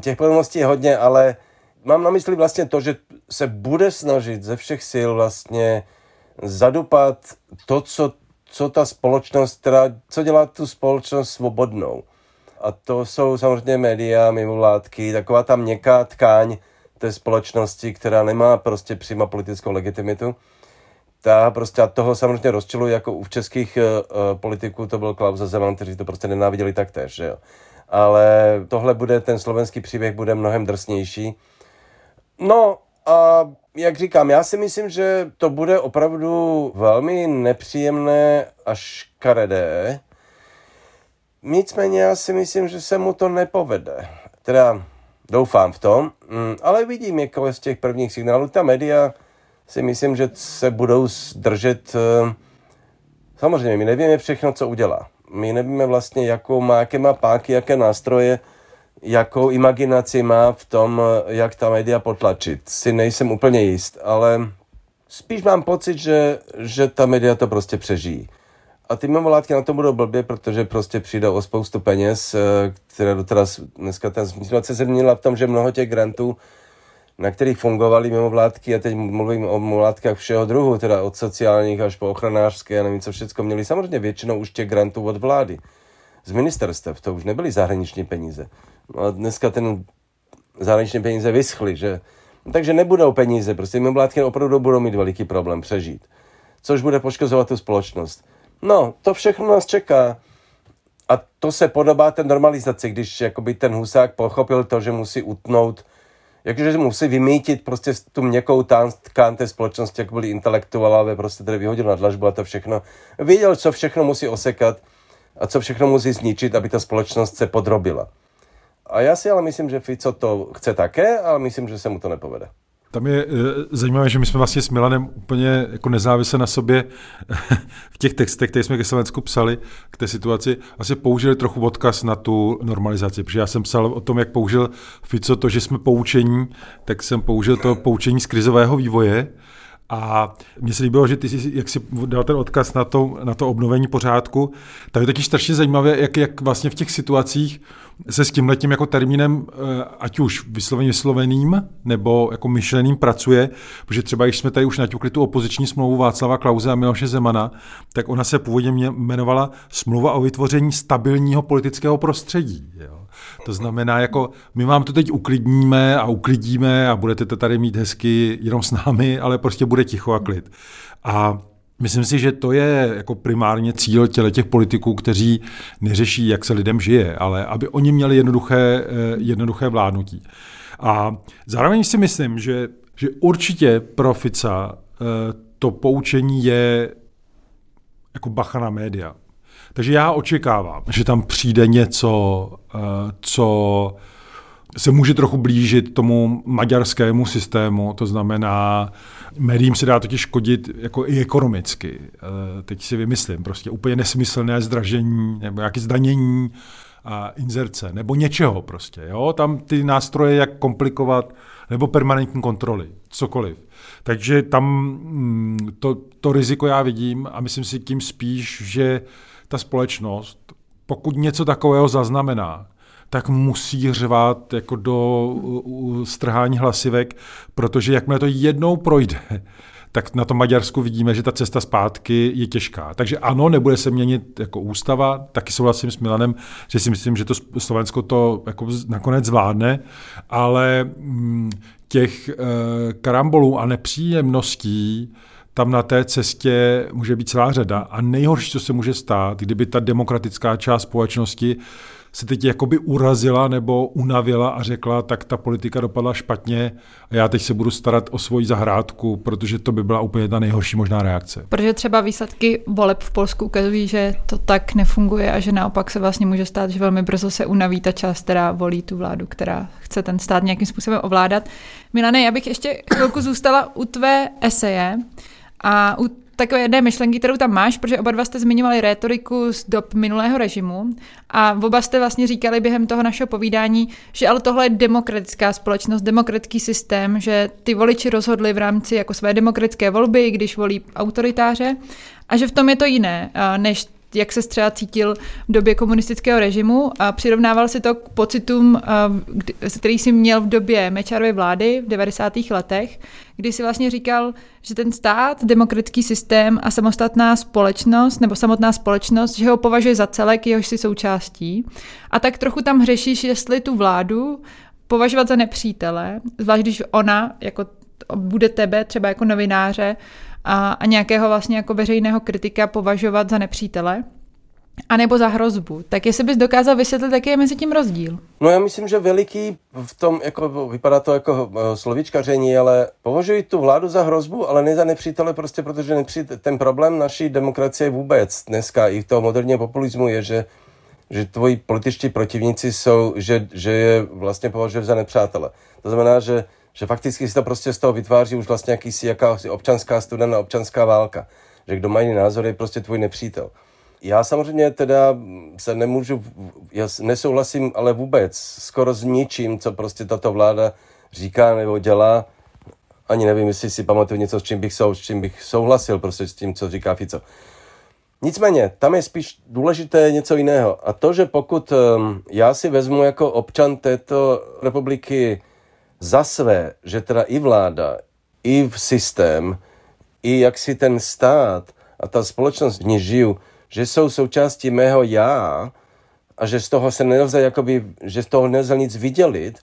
[0.00, 1.36] Těch podobností je hodně, ale
[1.84, 2.96] mám na mysli vlastně to, že
[3.30, 5.84] se bude snažit ze všech sil vlastně
[6.42, 7.18] zadupat
[7.66, 8.12] to, co,
[8.44, 12.02] co ta společnost, teda, co dělá tu společnost svobodnou.
[12.60, 16.56] A to jsou samozřejmě média, mimovládky, taková ta měkká tkáň
[16.98, 20.34] té společnosti, která nemá prostě přímo politickou legitimitu.
[21.24, 25.46] Ta prostě a toho samozřejmě rozčiluje, jako u českých uh, politiků to byl Klaus a
[25.46, 27.36] Zeman, kteří to prostě nenáviděli taktéž, že jo
[27.88, 31.34] ale tohle bude, ten slovenský příběh bude mnohem drsnější.
[32.38, 40.00] No a jak říkám, já si myslím, že to bude opravdu velmi nepříjemné až karedé.
[41.42, 44.08] Nicméně já si myslím, že se mu to nepovede.
[44.42, 44.82] Teda
[45.30, 48.48] doufám v tom, mm, ale vidím jako z těch prvních signálů.
[48.48, 49.14] Ta média
[49.66, 51.92] si myslím, že se budou držet.
[51.94, 52.34] Eh,
[53.36, 57.76] samozřejmě, my nevíme všechno, co udělá my nevíme vlastně, jakou má, jaké má páky, jaké
[57.76, 58.40] nástroje,
[59.02, 62.68] jakou imaginaci má v tom, jak ta média potlačit.
[62.68, 64.40] Si nejsem úplně jist, ale
[65.08, 68.28] spíš mám pocit, že, že ta média to prostě přežijí.
[68.88, 73.14] A ty mimovládky na to budou blbě, protože prostě přijdou o spoustu peněz, eh, které
[73.14, 76.36] do teraz dneska ta situace se změnila v tom, že mnoho těch grantů,
[77.18, 81.96] na kterých fungovaly mimovládky, a teď mluvím o mimovládkách všeho druhu, teda od sociálních až
[81.96, 85.58] po ochranářské, a nevím co všechno, měli samozřejmě většinou už těch grantů od vlády.
[86.24, 88.46] Z ministerstev, to už nebyly zahraniční peníze.
[88.94, 89.84] No a dneska ten
[90.60, 92.00] zahraniční peníze vyschly, že?
[92.44, 96.06] No, takže nebudou peníze, prostě mimovládky opravdu budou mít veliký problém přežít.
[96.62, 98.24] Což bude poškozovat tu společnost.
[98.62, 100.16] No, to všechno nás čeká.
[101.08, 105.84] A to se podobá té normalizaci, když jakoby ten husák pochopil to, že musí utnout,
[106.44, 108.62] jakože musí vymítit prostě tu měkkou
[109.02, 112.82] tkán té společnosti, jak byli intelektuálové, prostě tady vyhodil na dlažbu a to všechno.
[113.18, 114.78] Věděl, co všechno musí osekat
[115.36, 118.08] a co všechno musí zničit, aby ta společnost se podrobila.
[118.86, 122.00] A já si ale myslím, že Fico to chce také, ale myslím, že se mu
[122.00, 122.48] to nepovede.
[122.94, 123.26] Tam je e,
[123.70, 126.84] zajímavé, že my jsme vlastně s Milanem úplně jako nezávisle na sobě
[127.90, 129.58] v těch textech, které jsme ke Slovensku psali
[129.90, 134.00] k té situaci, asi použili trochu odkaz na tu normalizaci, protože já jsem psal o
[134.00, 134.70] tom, jak použil
[135.02, 136.46] Fico to, že jsme poučení,
[136.84, 139.28] tak jsem použil to poučení z krizového vývoje,
[139.88, 143.34] a mně se líbilo, že ty jsi, jak jsi dal ten odkaz na to, na
[143.34, 144.52] to obnovení pořádku,
[144.90, 147.60] tak je taky strašně zajímavé, jak, jak vlastně v těch situacích
[148.10, 153.50] se s tím letím jako termínem, eh, ať už vysloveně vysloveným nebo jako myšleným pracuje,
[153.86, 157.50] protože třeba když jsme tady už naťukli tu opoziční smlouvu Václava Klauze a Miloše Zemana,
[157.92, 162.72] tak ona se původně jmenovala Smlouva o vytvoření stabilního politického prostředí.
[162.74, 163.03] Jo.
[163.44, 167.76] To znamená, jako my vám to teď uklidníme a uklidíme a budete to tady mít
[167.76, 170.50] hezky jenom s námi, ale prostě bude ticho a klid.
[171.04, 171.38] A
[171.78, 175.40] Myslím si, že to je jako primárně cíl těle těch politiků, kteří
[175.80, 180.22] neřeší, jak se lidem žije, ale aby oni měli jednoduché, eh, jednoduché vládnutí.
[180.80, 185.04] A zároveň si myslím, že, že určitě pro Fica eh,
[185.58, 186.94] to poučení je
[188.14, 189.16] jako bacha na média.
[189.74, 192.78] Takže já očekávám, že tam přijde něco, eh,
[193.20, 193.96] co
[194.76, 198.92] se může trochu blížit tomu maďarskému systému, to znamená,
[199.38, 202.00] médiím se dá totiž škodit jako i ekonomicky.
[202.00, 206.50] Eh, teď si vymyslím, prostě úplně nesmyslné zdražení nebo nějaké zdanění
[207.04, 209.02] a inzerce nebo něčeho prostě.
[209.08, 209.32] Jo?
[209.32, 211.34] Tam ty nástroje, jak komplikovat,
[211.70, 213.56] nebo permanentní kontroly, cokoliv.
[214.02, 219.00] Takže tam mm, to, to riziko já vidím a myslím si tím spíš, že
[219.54, 220.52] ta společnost,
[220.86, 222.66] pokud něco takového zaznamená,
[223.10, 225.34] tak musí řvát jako do
[226.04, 227.16] strhání hlasivek,
[227.54, 229.20] protože jakmile to jednou projde,
[229.92, 232.94] tak na tom Maďarsku vidíme, že ta cesta zpátky je těžká.
[232.94, 236.34] Takže ano, nebude se měnit jako ústava, taky souhlasím s Milanem,
[236.68, 239.78] že si myslím, že to Slovensko to jako nakonec zvládne,
[240.30, 241.50] ale mm,
[241.88, 242.34] těch e,
[242.92, 245.14] karambolů a nepříjemností
[245.54, 247.78] tam na té cestě může být celá řada.
[247.78, 251.56] A nejhorší, co se může stát, kdyby ta demokratická část společnosti
[252.14, 256.72] se teď jakoby urazila nebo unavila a řekla, tak ta politika dopadla špatně
[257.10, 260.38] a já teď se budu starat o svoji zahrádku, protože to by byla úplně ta
[260.38, 261.46] nejhorší možná reakce.
[261.48, 265.98] Protože třeba výsledky voleb v Polsku ukazují, že to tak nefunguje a že naopak se
[265.98, 269.68] vlastně může stát, že velmi brzo se unaví ta část, která volí tu vládu, která
[269.80, 271.48] chce ten stát nějakým způsobem ovládat.
[271.92, 274.98] Milane, já bych ještě chvilku zůstala u tvé eseje
[275.66, 279.64] a u takové jedné myšlenky, kterou tam máš, protože oba dva jste zmiňovali rétoriku z
[279.68, 280.86] dob minulého režimu
[281.30, 286.02] a oba jste vlastně říkali během toho našeho povídání, že ale tohle je demokratická společnost,
[286.02, 291.76] demokratický systém, že ty voliči rozhodli v rámci jako své demokratické volby, když volí autoritáře
[292.28, 295.14] a že v tom je to jiné, než jak se třeba cítil
[295.48, 298.80] v době komunistického režimu a přirovnával si to k pocitům,
[299.78, 302.32] který si měl v době Mečarovy vlády v 90.
[302.50, 303.00] letech,
[303.36, 309.38] kdy si vlastně říkal, že ten stát, demokratický systém a samostatná společnost nebo samotná společnost,
[309.38, 311.66] že ho považuje za celek, jehož si součástí.
[312.10, 314.40] A tak trochu tam hřešíš, jestli tu vládu
[314.88, 317.66] považovat za nepřítele, zvlášť když ona jako
[318.14, 319.96] bude tebe třeba jako novináře
[320.44, 324.04] a, a nějakého vlastně jako veřejného kritika považovat za nepřítele,
[324.88, 325.82] a nebo za hrozbu.
[325.88, 328.18] Tak jestli bys dokázal vysvětlit, jaký je mezi tím rozdíl?
[328.40, 333.42] No já myslím, že veliký v tom, jako vypadá to jako eh, slovíčkaření, ale považuji
[333.42, 337.90] tu vládu za hrozbu, ale ne za nepřítele, prostě protože nepřítele, ten problém naší demokracie
[337.90, 340.44] vůbec dneska i v toho moderního populismu je, že
[341.10, 345.50] že tvoji političtí protivníci jsou, že, že je vlastně považuje za nepřátele.
[345.82, 346.44] To znamená, že
[346.74, 350.84] že fakticky si to prostě z toho vytváří už vlastně jakýsi jakási občanská studená občanská
[350.84, 351.26] válka.
[351.68, 353.50] Že kdo má jiný názor, je prostě tvůj nepřítel.
[354.02, 355.16] Já samozřejmě teda
[355.56, 356.24] se nemůžu,
[356.72, 360.72] já nesouhlasím ale vůbec skoro s ničím, co prostě tato vláda
[361.12, 362.24] říká nebo dělá.
[363.08, 366.28] Ani nevím, jestli si pamatuju něco, s čím bych, sou, s čím bych souhlasil, prostě
[366.28, 367.20] s tím, co říká Fico.
[368.22, 370.88] Nicméně, tam je spíš důležité něco jiného.
[370.88, 375.42] A to, že pokud um, já si vezmu jako občan této republiky
[376.00, 377.98] za své, že teda i vláda,
[378.44, 379.58] i v systém,
[380.22, 381.70] i jak si ten stát
[382.00, 383.38] a ta společnost, v ní žiju,
[383.68, 385.72] že jsou součástí mého já
[386.38, 389.58] a že z toho se nelze, jakoby, že z toho nelze nic vydělit,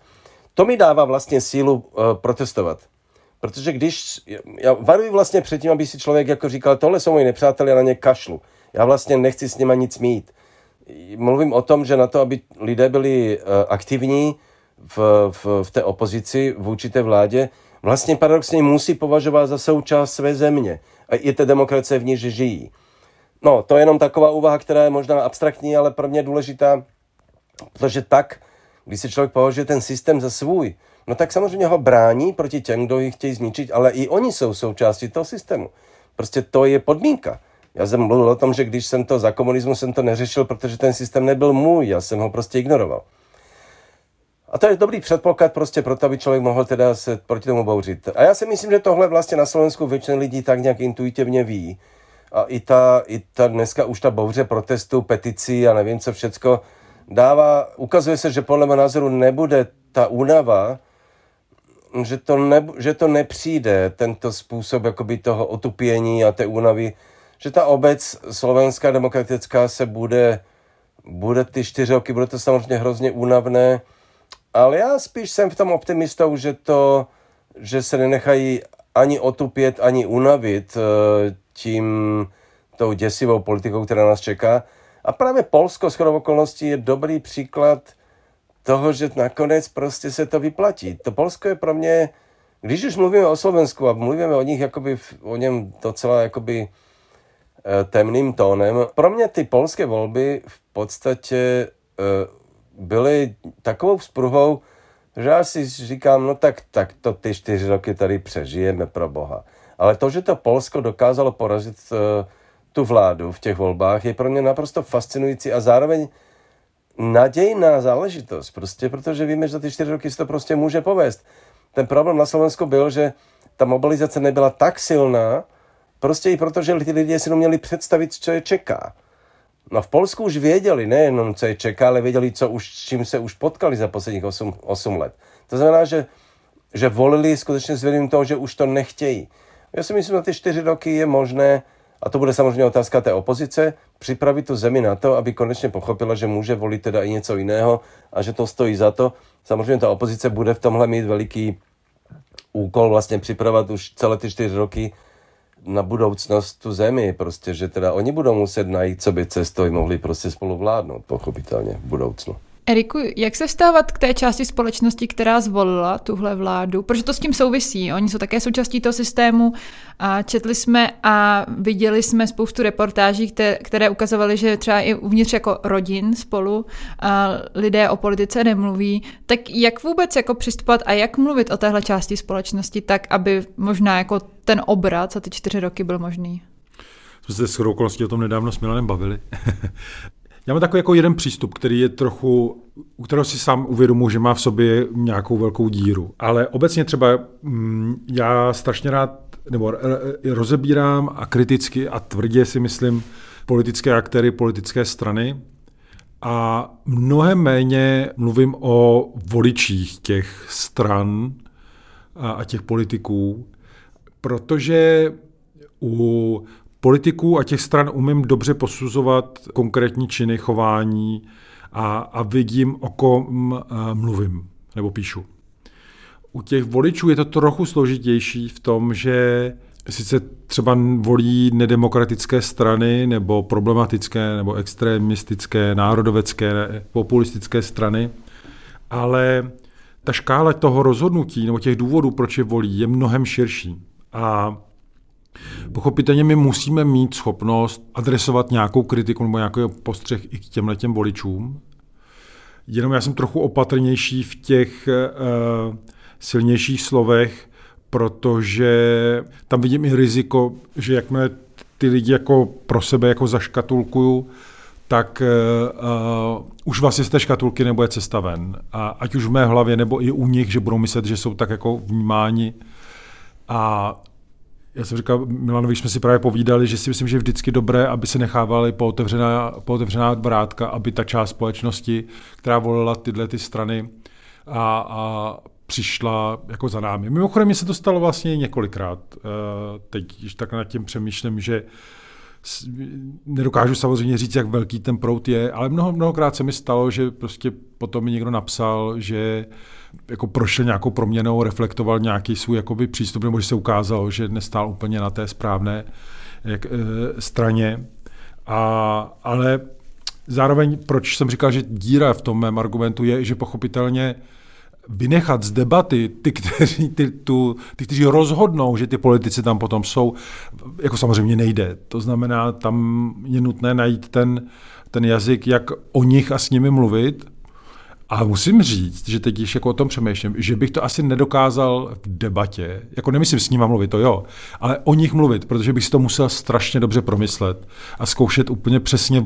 [0.53, 2.79] to mi dává vlastně sílu uh, protestovat.
[3.39, 4.21] Protože když,
[4.59, 7.75] já varuji vlastně před tím, aby si člověk jako říkal, tohle jsou moji nepřátelé, já
[7.75, 8.41] na ně kašlu.
[8.73, 10.31] Já vlastně nechci s nimi nic mít.
[11.17, 14.35] Mluvím o tom, že na to, aby lidé byli uh, aktivní
[14.85, 14.97] v,
[15.31, 17.49] v, v té opozici vůči té vládě,
[17.83, 20.79] vlastně paradoxně musí považovat za součást své země.
[21.09, 22.71] A i té demokracie v ní, že žijí.
[23.41, 26.83] No, to je jenom taková úvaha, která je možná abstraktní, ale pro mě důležitá,
[27.73, 28.41] protože tak,
[28.85, 30.75] když si člověk považuje ten systém za svůj,
[31.07, 34.53] no tak samozřejmě ho brání proti těm, kdo ji chtějí zničit, ale i oni jsou
[34.53, 35.69] součástí toho systému.
[36.15, 37.39] Prostě to je podmínka.
[37.75, 40.77] Já jsem mluvil o tom, že když jsem to za komunismu jsem to neřešil, protože
[40.77, 43.01] ten systém nebyl můj, já jsem ho prostě ignoroval.
[44.51, 48.09] A to je dobrý předpoklad prostě proto, aby člověk mohl teda se proti tomu bouřit.
[48.15, 51.79] A já si myslím, že tohle vlastně na Slovensku většina lidí tak nějak intuitivně ví.
[52.31, 56.61] A i ta, i ta dneska už ta bouře protestů, peticí a nevím co všecko
[57.07, 60.79] dává, ukazuje se, že podle mého názoru nebude ta únava,
[62.03, 66.93] že to, ne, že to nepřijde, tento způsob jakoby toho otupění a té únavy,
[67.37, 70.39] že ta obec slovenská demokratická se bude,
[71.05, 73.81] bude ty čtyři roky, bude to samozřejmě hrozně únavné,
[74.53, 77.07] ale já spíš jsem v tom optimistou, že to,
[77.55, 78.61] že se nenechají
[78.95, 82.27] ani otupět, ani unavit eh, tím,
[82.81, 84.63] tou děsivou politikou, která nás čeká.
[85.05, 87.81] A právě Polsko s okolností je dobrý příklad
[88.63, 90.97] toho, že nakonec prostě se to vyplatí.
[91.03, 92.09] To Polsko je pro mě,
[92.61, 97.83] když už mluvíme o Slovensku a mluvíme o nich jakoby, o něm docela jakoby eh,
[97.83, 101.67] temným tónem, pro mě ty polské volby v podstatě
[101.99, 102.40] eh,
[102.81, 104.61] byly takovou vzpruhou,
[105.17, 109.43] že já si říkám, no tak, tak to ty čtyři roky tady přežijeme pro boha.
[109.77, 111.97] Ale to, že to Polsko dokázalo porazit uh,
[112.73, 116.07] tu vládu v těch volbách, je pro mě naprosto fascinující a zároveň
[116.97, 118.51] nadějná záležitost.
[118.51, 121.25] Prostě protože víme, že za ty čtyři roky se to prostě může povést.
[121.73, 123.13] Ten problém na Slovensku byl, že
[123.57, 125.43] ta mobilizace nebyla tak silná,
[125.99, 128.93] prostě i protože ty lidé si neměli představit, co je čeká.
[129.71, 133.05] No v Polsku už věděli nejenom, co je čeká, ale věděli, co už, s čím
[133.05, 135.13] se už potkali za posledních 8, 8 let.
[135.47, 136.05] To znamená, že,
[136.73, 139.27] že volili skutečně s vědomím toho, že už to nechtějí.
[139.73, 141.63] Já si myslím, že na ty čtyři roky je možné,
[142.03, 146.15] a to bude samozřejmě otázka té opozice, připravit tu zemi na to, aby konečně pochopila,
[146.15, 147.79] že může volit teda i něco jiného
[148.13, 149.13] a že to stojí za to.
[149.43, 151.59] Samozřejmě ta opozice bude v tomhle mít veliký
[152.53, 154.93] úkol vlastně připravovat už celé ty čtyři roky
[155.65, 159.97] na budoucnost tu zemi, prostě, že teda oni budou muset najít sobě cestu, aby mohli
[159.97, 162.35] prostě spolu vládnout, pochopitelně, v budoucnu.
[162.71, 166.83] Eriku, jak se vztahovat k té části společnosti, která zvolila tuhle vládu?
[166.83, 167.93] Protože to s tím souvisí.
[167.93, 169.53] Oni jsou také součástí toho systému.
[169.99, 175.59] A četli jsme a viděli jsme spoustu reportáží, které, ukazovaly, že třeba i uvnitř jako
[175.63, 176.65] rodin spolu
[176.99, 179.03] a lidé o politice nemluví.
[179.25, 183.97] Tak jak vůbec jako přistupovat a jak mluvit o téhle části společnosti tak, aby možná
[183.97, 186.41] jako ten obrat za ty čtyři roky byl možný?
[187.25, 189.19] Jsme se s o tom nedávno s Milanem bavili.
[190.47, 192.63] Já mám takový jako jeden přístup, který je trochu,
[192.97, 196.13] u kterého si sám uvědomuji, že má v sobě nějakou velkou díru.
[196.19, 197.07] Ale obecně třeba
[197.43, 199.19] mm, já strašně rád
[199.51, 199.73] nebo
[200.23, 203.03] rozebírám a kriticky a tvrdě si myslím
[203.45, 205.41] politické aktéry, politické strany
[206.21, 211.33] a mnohem méně mluvím o voličích těch stran
[212.15, 213.47] a těch politiků,
[214.21, 215.13] protože
[215.81, 216.45] u
[216.81, 221.21] politiků a těch stran umím dobře posuzovat konkrétní činy, chování
[221.71, 223.59] a, a vidím, o kom uh,
[223.93, 225.25] mluvím nebo píšu.
[226.31, 229.53] U těch voličů je to trochu složitější v tom, že
[229.89, 236.53] sice třeba volí nedemokratické strany nebo problematické nebo extremistické, národovecké,
[236.91, 238.09] populistické strany,
[238.89, 239.51] ale
[240.03, 243.81] ta škála toho rozhodnutí nebo těch důvodů, proč je volí, je mnohem širší.
[244.13, 244.57] A
[245.73, 250.93] Pochopitelně my musíme mít schopnost adresovat nějakou kritiku nebo nějaký postřeh i k těmhle těm
[250.93, 251.61] voličům.
[252.67, 254.89] Jenom já jsem trochu opatrnější v těch
[255.69, 255.75] uh,
[256.19, 257.49] silnějších slovech,
[257.89, 258.73] protože
[259.47, 261.29] tam vidím i riziko, že jakmile
[261.77, 264.27] ty lidi jako pro sebe jako zaškatulkuju,
[264.87, 265.21] tak
[266.37, 268.57] uh, už vlastně z té škatulky nebude cesta ven.
[268.71, 271.33] A ať už v mé hlavě, nebo i u nich, že budou myslet, že jsou
[271.33, 272.53] tak jako vnímáni.
[273.47, 273.95] A
[274.75, 277.87] já jsem říkal, Milanovi jsme si právě povídali, že si myslím, že je vždycky dobré,
[277.87, 282.03] aby se nechávali pootevřená, pootevřená vrátka, aby ta část společnosti,
[282.37, 283.89] která volila tyhle ty strany
[284.47, 287.09] a, a přišla jako za námi.
[287.09, 288.99] Mimochodem, mi se to stalo vlastně několikrát.
[289.17, 289.19] Eh,
[289.89, 291.63] teď, když tak nad tím přemýšlím, že
[293.25, 297.11] nedokážu samozřejmě říct, jak velký ten prout je, ale mnoho, mnohokrát se mi stalo, že
[297.11, 299.45] prostě potom mi někdo napsal, že
[300.09, 304.69] jako prošel nějakou proměnou, reflektoval nějaký svůj jakoby přístup, nebo že se ukázalo, že nestál
[304.69, 305.85] úplně na té správné
[306.43, 306.69] jak, e,
[307.19, 307.85] straně.
[308.47, 309.59] A, ale
[310.27, 314.15] zároveň, proč jsem říkal, že díra v tom mém argumentu je, že pochopitelně
[314.89, 319.83] vynechat z debaty ty, kteří, ty, tu, ty, kteří rozhodnou, že ty politici tam potom
[319.83, 320.13] jsou,
[320.83, 321.77] jako samozřejmě nejde.
[321.87, 324.47] To znamená, tam je nutné najít ten,
[324.91, 327.25] ten jazyk, jak o nich a s nimi mluvit.
[328.11, 331.95] A musím říct, že teď, když jako o tom přemýšlím, že bych to asi nedokázal
[331.95, 334.23] v debatě, jako nemyslím s nima mluvit, to jo,
[334.59, 337.67] ale o nich mluvit, protože bych si to musel strašně dobře promyslet
[337.99, 339.25] a zkoušet úplně přesně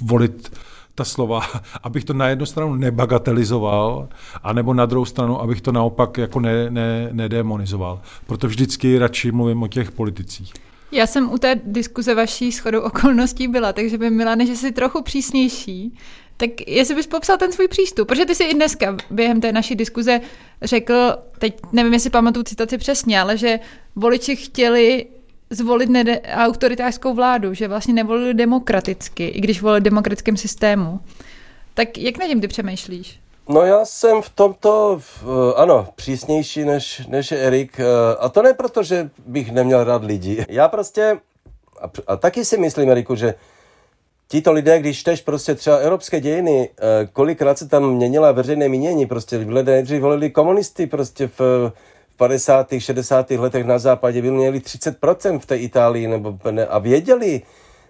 [0.00, 0.52] volit
[0.94, 1.40] ta slova,
[1.82, 4.08] abych to na jednu stranu nebagatelizoval,
[4.42, 8.00] anebo na druhou stranu, abych to naopak jako ne, ne, nedemonizoval.
[8.26, 10.52] Proto vždycky radši mluvím o těch politicích.
[10.92, 15.02] Já jsem u té diskuze vaší shodou okolností byla, takže by Milane, že jsi trochu
[15.02, 15.94] přísnější,
[16.40, 19.76] tak jestli bys popsal ten svůj přístup, protože ty si i dneska během té naší
[19.76, 20.20] diskuze
[20.62, 23.58] řekl, teď nevím, jestli pamatuju citaci přesně, ale že
[23.96, 25.06] voliči chtěli
[25.50, 31.00] zvolit nede- autoritářskou vládu, že vlastně nevolili demokraticky, i když volili demokratickém systému.
[31.74, 33.20] Tak jak na tím ty přemýšlíš?
[33.48, 35.00] No já jsem v tomto,
[35.56, 37.80] ano, přísnější než, než Erik.
[37.80, 37.84] Eh,
[38.18, 40.46] a to ne proto, že bych neměl rád lidi.
[40.48, 41.18] Já prostě,
[41.80, 43.34] a, a taky si myslím, Eriku, že
[44.30, 49.06] tito lidé, když čteš prostě třeba evropské dějiny, eh, kolikrát se tam měnila veřejné mínění,
[49.06, 51.72] prostě lidé nejdřív volili komunisty prostě v
[52.16, 52.80] 50.
[52.80, 53.30] 60.
[53.30, 57.42] letech na západě byli měli 30% v té Itálii nebo ne, a věděli,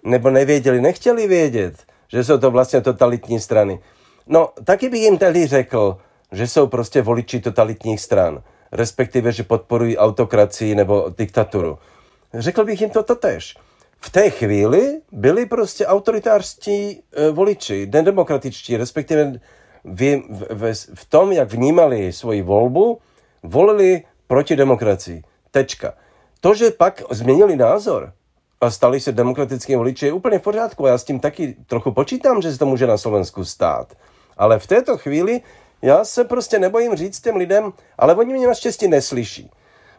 [0.05, 1.74] nebo nevěděli, nechtěli vědět,
[2.09, 3.80] že jsou to vlastně totalitní strany.
[4.26, 5.97] No, taky bych jim tehdy řekl,
[6.32, 11.78] že jsou prostě voliči totalitních stran, respektive, že podporují autokracii nebo diktaturu.
[12.34, 13.57] Řekl bych jim to totež.
[14.01, 19.40] V té chvíli byli prostě autoritářští e, voliči, nedemokratičtí, respektive
[19.84, 22.98] v, v, v tom, jak vnímali svoji volbu,
[23.42, 25.22] volili proti demokracii.
[25.51, 25.94] Tečka.
[26.40, 28.12] To, že pak změnili názor
[28.61, 30.86] a stali se demokratickým voliči, je úplně v pořádku.
[30.86, 33.94] Já s tím taky trochu počítám, že se to může na Slovensku stát.
[34.36, 35.40] Ale v této chvíli
[35.82, 39.51] já se prostě nebojím říct těm lidem, ale oni mě naštěstí neslyší.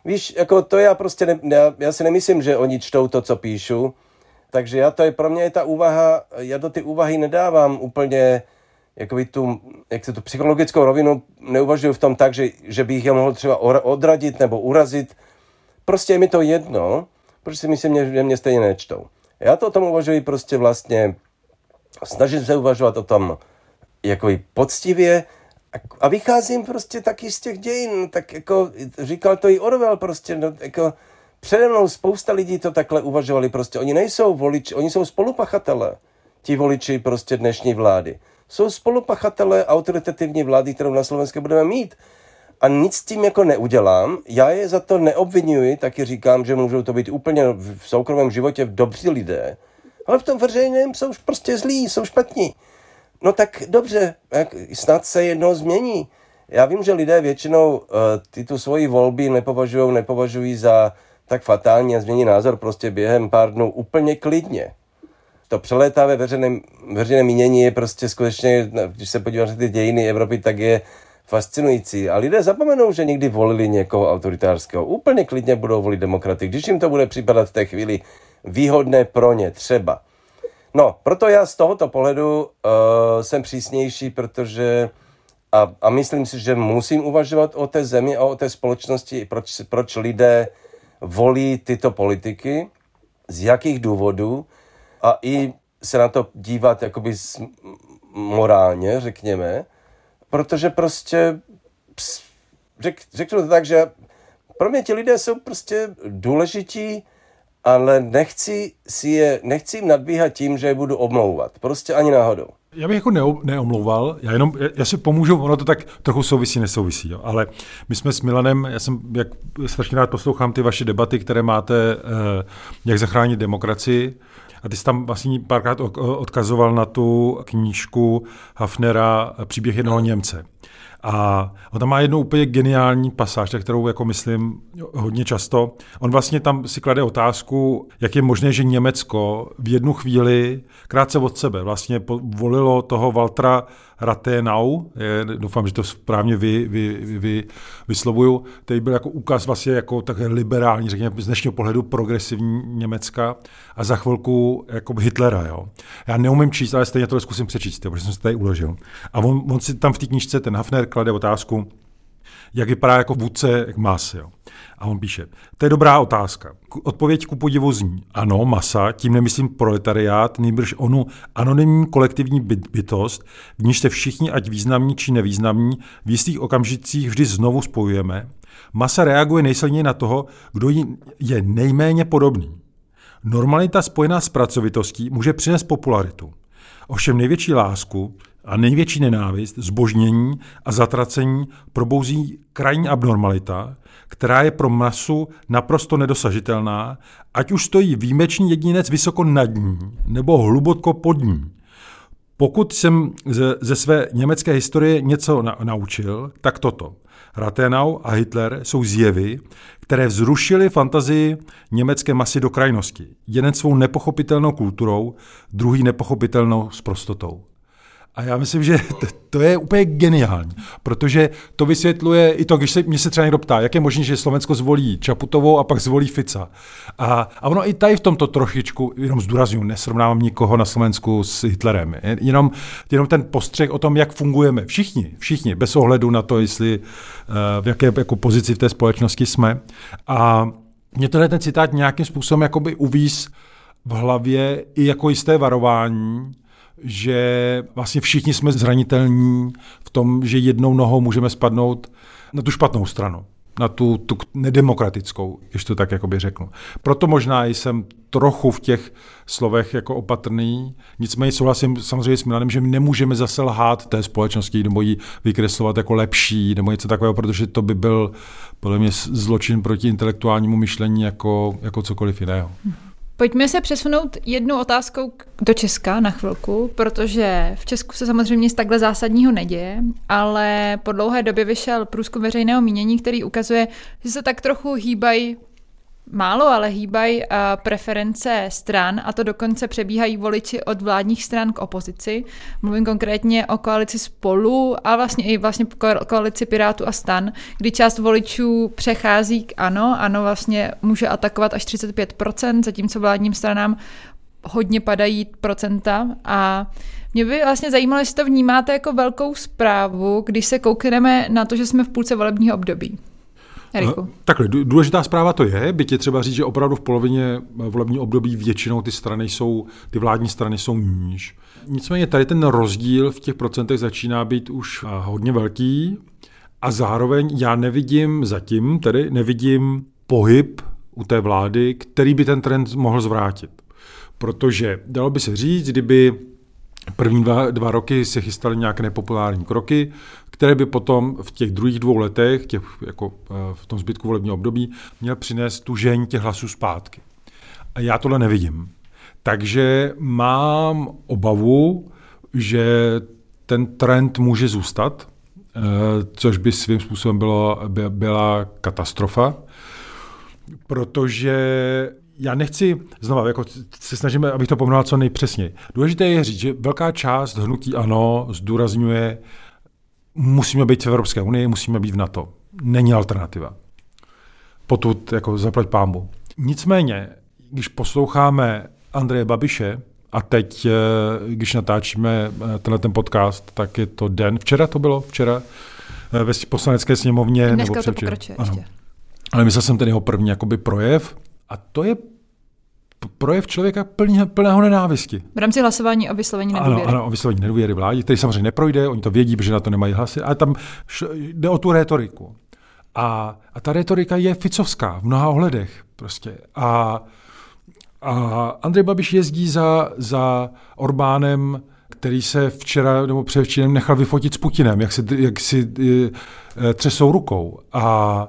[0.06, 3.36] Víš, jako to já prostě, ne, já, já si nemyslím, že oni čtou to, co
[3.36, 3.94] píšu,
[4.50, 8.44] takže já to je, pro mě je ta úvaha, já do ty úvahy nedávám úplně
[8.96, 13.12] jakoby tu, jak se tu psychologickou rovinu neuvažuji v tom tak, že, že bych je
[13.12, 15.18] mohl třeba odradit nebo urazit.
[15.86, 17.08] Prostě je mi to jedno,
[17.44, 19.06] protože si myslím, že mě stejně nečtou.
[19.40, 21.16] Já to o tom uvažuji prostě vlastně,
[22.04, 23.38] snažím se uvažovat o tom
[24.04, 25.24] jakoby poctivě
[26.00, 30.54] a vycházím prostě taky z těch dějin, tak jako říkal to i Orwell prostě, no,
[30.60, 30.94] jako
[31.40, 35.98] přede mnou spousta lidí to takhle uvažovali prostě, oni nejsou voliči, oni jsou spolupachatelé,
[36.42, 38.20] ti voliči prostě dnešní vlády
[38.52, 41.96] jsou spolupachatelé autoritativní vlády, kterou na Slovensku budeme mít.
[42.62, 44.18] A nic s tím jako neudělám.
[44.28, 48.66] Já je za to neobvinuji, taky říkám, že můžou to být úplně v soukromém životě
[48.66, 49.58] dobří lidé.
[50.06, 52.56] Ale v tom veřejném jsou prostě zlí, jsou špatní.
[53.22, 56.08] No tak dobře, jak, snad se jednou změní.
[56.50, 57.86] Já vím, že lidé většinou uh,
[58.32, 60.94] ty tu svoji volby nepovažují, nepovažují za
[61.28, 64.74] tak fatální a změní názor prostě během pár dnů úplně klidně
[65.52, 66.60] to přelétavé veřejné,
[66.94, 70.82] veřejné mínění je prostě skutečně, když se podíváš na ty dějiny Evropy, tak je
[71.26, 72.10] fascinující.
[72.10, 74.86] A lidé zapomenou, že někdy volili někoho autoritářského.
[74.86, 78.00] Úplně klidně budou volit demokraty, když jim to bude připadat v té chvíli
[78.44, 80.02] výhodné pro ně třeba.
[80.74, 84.90] No, proto já z tohoto pohledu uh, jsem přísnější, protože
[85.52, 89.62] a, a myslím si, že musím uvažovat o té zemi a o té společnosti, proč,
[89.70, 90.48] proč lidé
[91.02, 92.70] volí tyto politiky,
[93.28, 94.46] z jakých důvodů
[95.02, 95.54] a i
[95.84, 97.16] se na to dívat jakoby
[98.14, 99.66] morálně, řekněme,
[100.30, 101.40] protože prostě
[102.80, 103.92] řek, řeknu to tak, že
[104.58, 107.04] pro mě ti lidé jsou prostě důležití,
[107.64, 111.60] ale nechci, si je, nechci jim nadbíhat tím, že je budu omlouvat.
[111.60, 112.48] Prostě ani náhodou.
[112.76, 113.12] Já bych jako
[113.44, 117.22] neomlouval, já jenom, já si pomůžu, ono to tak trochu souvisí, nesouvisí, jo.
[117.24, 117.48] ale
[117.90, 119.28] my jsme s Milanem, já jsem, jak
[119.66, 122.44] strašně rád poslouchám ty vaše debaty, které máte, eh,
[122.86, 124.20] jak zachránit demokracii,
[124.64, 130.46] a ty jsi tam vlastně párkrát odkazoval na tu knížku Hafnera Příběh jednoho Němce.
[131.04, 134.62] A on tam má jednu úplně geniální pasáž, kterou jako myslím
[134.94, 135.76] hodně často.
[136.00, 141.20] On vlastně tam si klade otázku, jak je možné, že Německo v jednu chvíli, krátce
[141.20, 142.02] od sebe, vlastně
[142.36, 143.64] volilo toho Valtra
[144.02, 147.44] Rathenau, je, doufám, že to správně vy, vy, vy,
[147.88, 153.36] vyslovuju, který byl jako ukaz vlastně jako tak liberální, řekněme z dnešního pohledu progresivní Německa
[153.76, 155.48] a za chvilku jako Hitlera.
[155.48, 155.70] Jo.
[156.08, 158.76] Já neumím číst, ale stejně to zkusím přečíst, protože jsem se tady uložil.
[159.14, 161.68] A on, on si tam v té knížce, ten Hafner, klade otázku,
[162.54, 164.14] jak vypadá jako vůdce mas.
[164.14, 164.30] Jo.
[164.78, 165.26] A on píše,
[165.58, 166.54] to je dobrá otázka.
[166.84, 171.06] Odpověď ku podivu zní, ano, masa, tím nemyslím proletariát, nejbrž onu
[171.36, 173.24] anonymní kolektivní byt, bytost,
[173.60, 178.30] v níž se všichni, ať významní či nevýznamní, v jistých okamžicích vždy znovu spojujeme.
[178.74, 180.70] Masa reaguje nejsilněji na toho, kdo
[181.20, 182.62] je nejméně podobný.
[183.24, 186.34] Normalita spojená s pracovitostí může přinést popularitu.
[186.88, 188.18] Ovšem největší lásku,
[188.52, 193.76] a největší nenávist, zbožnění a zatracení probouzí krajní abnormalita,
[194.08, 196.98] která je pro masu naprosto nedosažitelná,
[197.34, 201.52] ať už stojí výjimečný jedinec vysoko nad ní nebo hluboko pod ní.
[202.38, 206.96] Pokud jsem ze, ze své německé historie něco na, naučil, tak toto.
[207.38, 209.40] Rathenau a Hitler jsou zjevy,
[209.80, 211.38] které vzrušily fantazii
[211.72, 213.08] německé masy do krajnosti.
[213.28, 215.16] Jeden svou nepochopitelnou kulturou,
[215.54, 217.44] druhý nepochopitelnou sprostotou.
[218.16, 218.80] A já myslím, že
[219.30, 220.52] to je úplně geniální,
[220.84, 224.04] protože to vysvětluje i to, když se mě se třeba někdo ptá, jak je možné,
[224.04, 226.50] že Slovensko zvolí Čaputovou a pak zvolí Fica.
[226.98, 231.44] A, a ono i tady v tomto trošičku, jenom zdůraznuju, nesrovnávám nikoho na Slovensku s
[231.44, 232.52] Hitlerem, jenom,
[232.92, 234.66] jenom ten postřeh o tom, jak fungujeme.
[234.66, 236.86] Všichni, všichni, bez ohledu na to, jestli uh,
[237.62, 239.60] v jaké jako pozici v té společnosti jsme.
[240.08, 240.50] A
[240.98, 243.30] mě tohle ten citát nějakým způsobem uvíz
[243.86, 246.32] v hlavě i jako jisté varování,
[246.84, 249.54] že vlastně všichni jsme zranitelní
[249.86, 251.92] v tom, že jednou nohou můžeme spadnout
[252.34, 253.26] na tu špatnou stranu,
[253.60, 256.50] na tu, tu nedemokratickou, když to tak jakoby řeknu.
[256.82, 258.94] Proto možná jsem trochu v těch
[259.26, 264.64] slovech jako opatrný, nicméně souhlasím samozřejmě s Milanem, že my nemůžeme zase lhát té společnosti
[264.64, 268.12] nebo ji vykreslovat jako lepší nebo něco takového, protože to by byl
[268.60, 272.52] podle mě zločin proti intelektuálnímu myšlení jako, jako cokoliv jiného.
[272.66, 272.91] Hmm.
[273.22, 278.54] Pojďme se přesunout jednu otázkou do Česka na chvilku, protože v Česku se samozřejmě z
[278.54, 283.68] takhle zásadního neděje, ale po dlouhé době vyšel průzkum veřejného mínění, který ukazuje,
[284.04, 285.38] že se tak trochu hýbají
[286.12, 287.26] málo, ale hýbají uh,
[287.64, 292.24] preference stran a to dokonce přebíhají voliči od vládních stran k opozici.
[292.62, 295.66] Mluvím konkrétně o koalici Spolu a vlastně i vlastně
[296.08, 299.96] koalici Pirátů a Stan, kdy část voličů přechází k ANO.
[300.00, 303.78] ANO vlastně může atakovat až 35%, zatímco vládním stranám
[304.44, 306.72] hodně padají procenta a
[307.14, 311.56] mě by vlastně zajímalo, jestli to vnímáte jako velkou zprávu, když se koukneme na to,
[311.56, 312.98] že jsme v půlce volebního období.
[313.74, 314.08] Eriku.
[314.10, 318.00] Eh, takhle, důležitá zpráva to je, byť je třeba říct, že opravdu v polovině volební
[318.00, 321.36] období většinou ty strany jsou, ty vládní strany jsou níž.
[321.68, 325.98] Nicméně tady ten rozdíl v těch procentech začíná být už eh, hodně velký
[326.62, 330.62] a zároveň já nevidím zatím, tedy nevidím pohyb
[330.96, 333.52] u té vlády, který by ten trend mohl zvrátit.
[334.18, 336.14] Protože dalo by se říct, kdyby
[336.96, 339.92] První dva, dva roky se chystaly nějaké nepopulární kroky,
[340.30, 344.36] které by potom v těch druhých dvou letech, těch, jako eh, v tom zbytku volebního
[344.36, 344.72] období,
[345.02, 347.02] měl přinést tu žeň těch hlasů zpátky.
[347.76, 348.70] A já tohle nevidím.
[349.24, 351.92] Takže mám obavu,
[352.34, 352.66] že
[353.46, 355.08] ten trend může zůstat,
[355.56, 355.60] eh,
[356.14, 359.36] což by svým způsobem bylo, by, byla katastrofa,
[360.68, 361.36] protože
[362.20, 363.44] já nechci, znova, jako
[363.80, 365.56] se snažíme, abych to pomenoval co nejpřesněji.
[365.76, 369.18] Důležité je říct, že velká část hnutí ANO zdůrazňuje,
[370.16, 372.30] musíme být v Evropské unii, musíme být v NATO.
[372.64, 373.54] Není alternativa.
[374.68, 376.10] Potud jako zaplať pámbu.
[376.38, 377.10] Nicméně,
[377.52, 379.82] když posloucháme Andreje Babiše,
[380.12, 380.72] a teď, eh,
[381.28, 385.42] když natáčíme eh, tenhle ten podcast, tak je to den, včera to bylo, včera
[386.14, 387.50] eh, ve poslanecké sněmovně.
[387.50, 388.64] Dneska nebo to pokračuje ještě.
[389.32, 391.16] Ale myslel jsem ten jeho první jakoby projev,
[391.52, 391.96] a to je
[393.18, 395.24] projev člověka plný, plného nenávisti.
[395.36, 396.84] V rámci hlasování o vyslovení nedůvěry.
[396.84, 399.70] Ano, ano, o vyslovení nedůvěry vládě, který samozřejmě neprojde, oni to vědí, protože na to
[399.70, 400.56] nemají hlasy, ale tam
[401.14, 402.36] jde o tu retoriku.
[402.96, 406.38] A, a ta retorika je ficovská v mnoha ohledech prostě.
[406.56, 407.02] A,
[408.02, 408.14] a
[408.62, 414.82] Andrej Babiš jezdí za, za Orbánem který se včera nebo předevčírem nechal vyfotit s Putinem,
[414.82, 415.70] jak si, jak si
[416.70, 417.60] e, třesou rukou.
[417.74, 418.28] A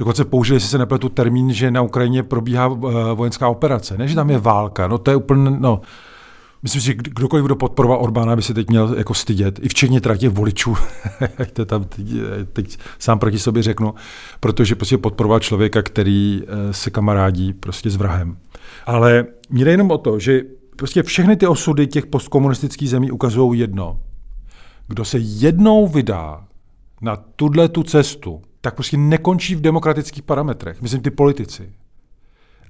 [0.00, 4.14] dokonce použili, jestli se nepletu, termín, že na Ukrajině probíhá e, vojenská operace, ne, že
[4.14, 4.88] tam je válka.
[4.88, 5.80] No to je úplně, no,
[6.62, 10.00] Myslím si, že kdokoliv, kdo podporoval Orbána, by se teď měl jako stydět, i včetně
[10.00, 10.76] teda těch voličů,
[11.52, 12.06] to tam teď,
[12.52, 13.94] teď, sám proti sobě řeknu,
[14.40, 18.36] protože prostě podporoval člověka, který eh, se kamarádí prostě s vrahem.
[18.86, 20.42] Ale mě jde jenom o to, že
[20.76, 24.00] prostě všechny ty osudy těch postkomunistických zemí ukazují jedno.
[24.88, 26.44] Kdo se jednou vydá
[27.02, 30.82] na tuhle tu cestu, tak prostě nekončí v demokratických parametrech.
[30.82, 31.72] Myslím ty politici.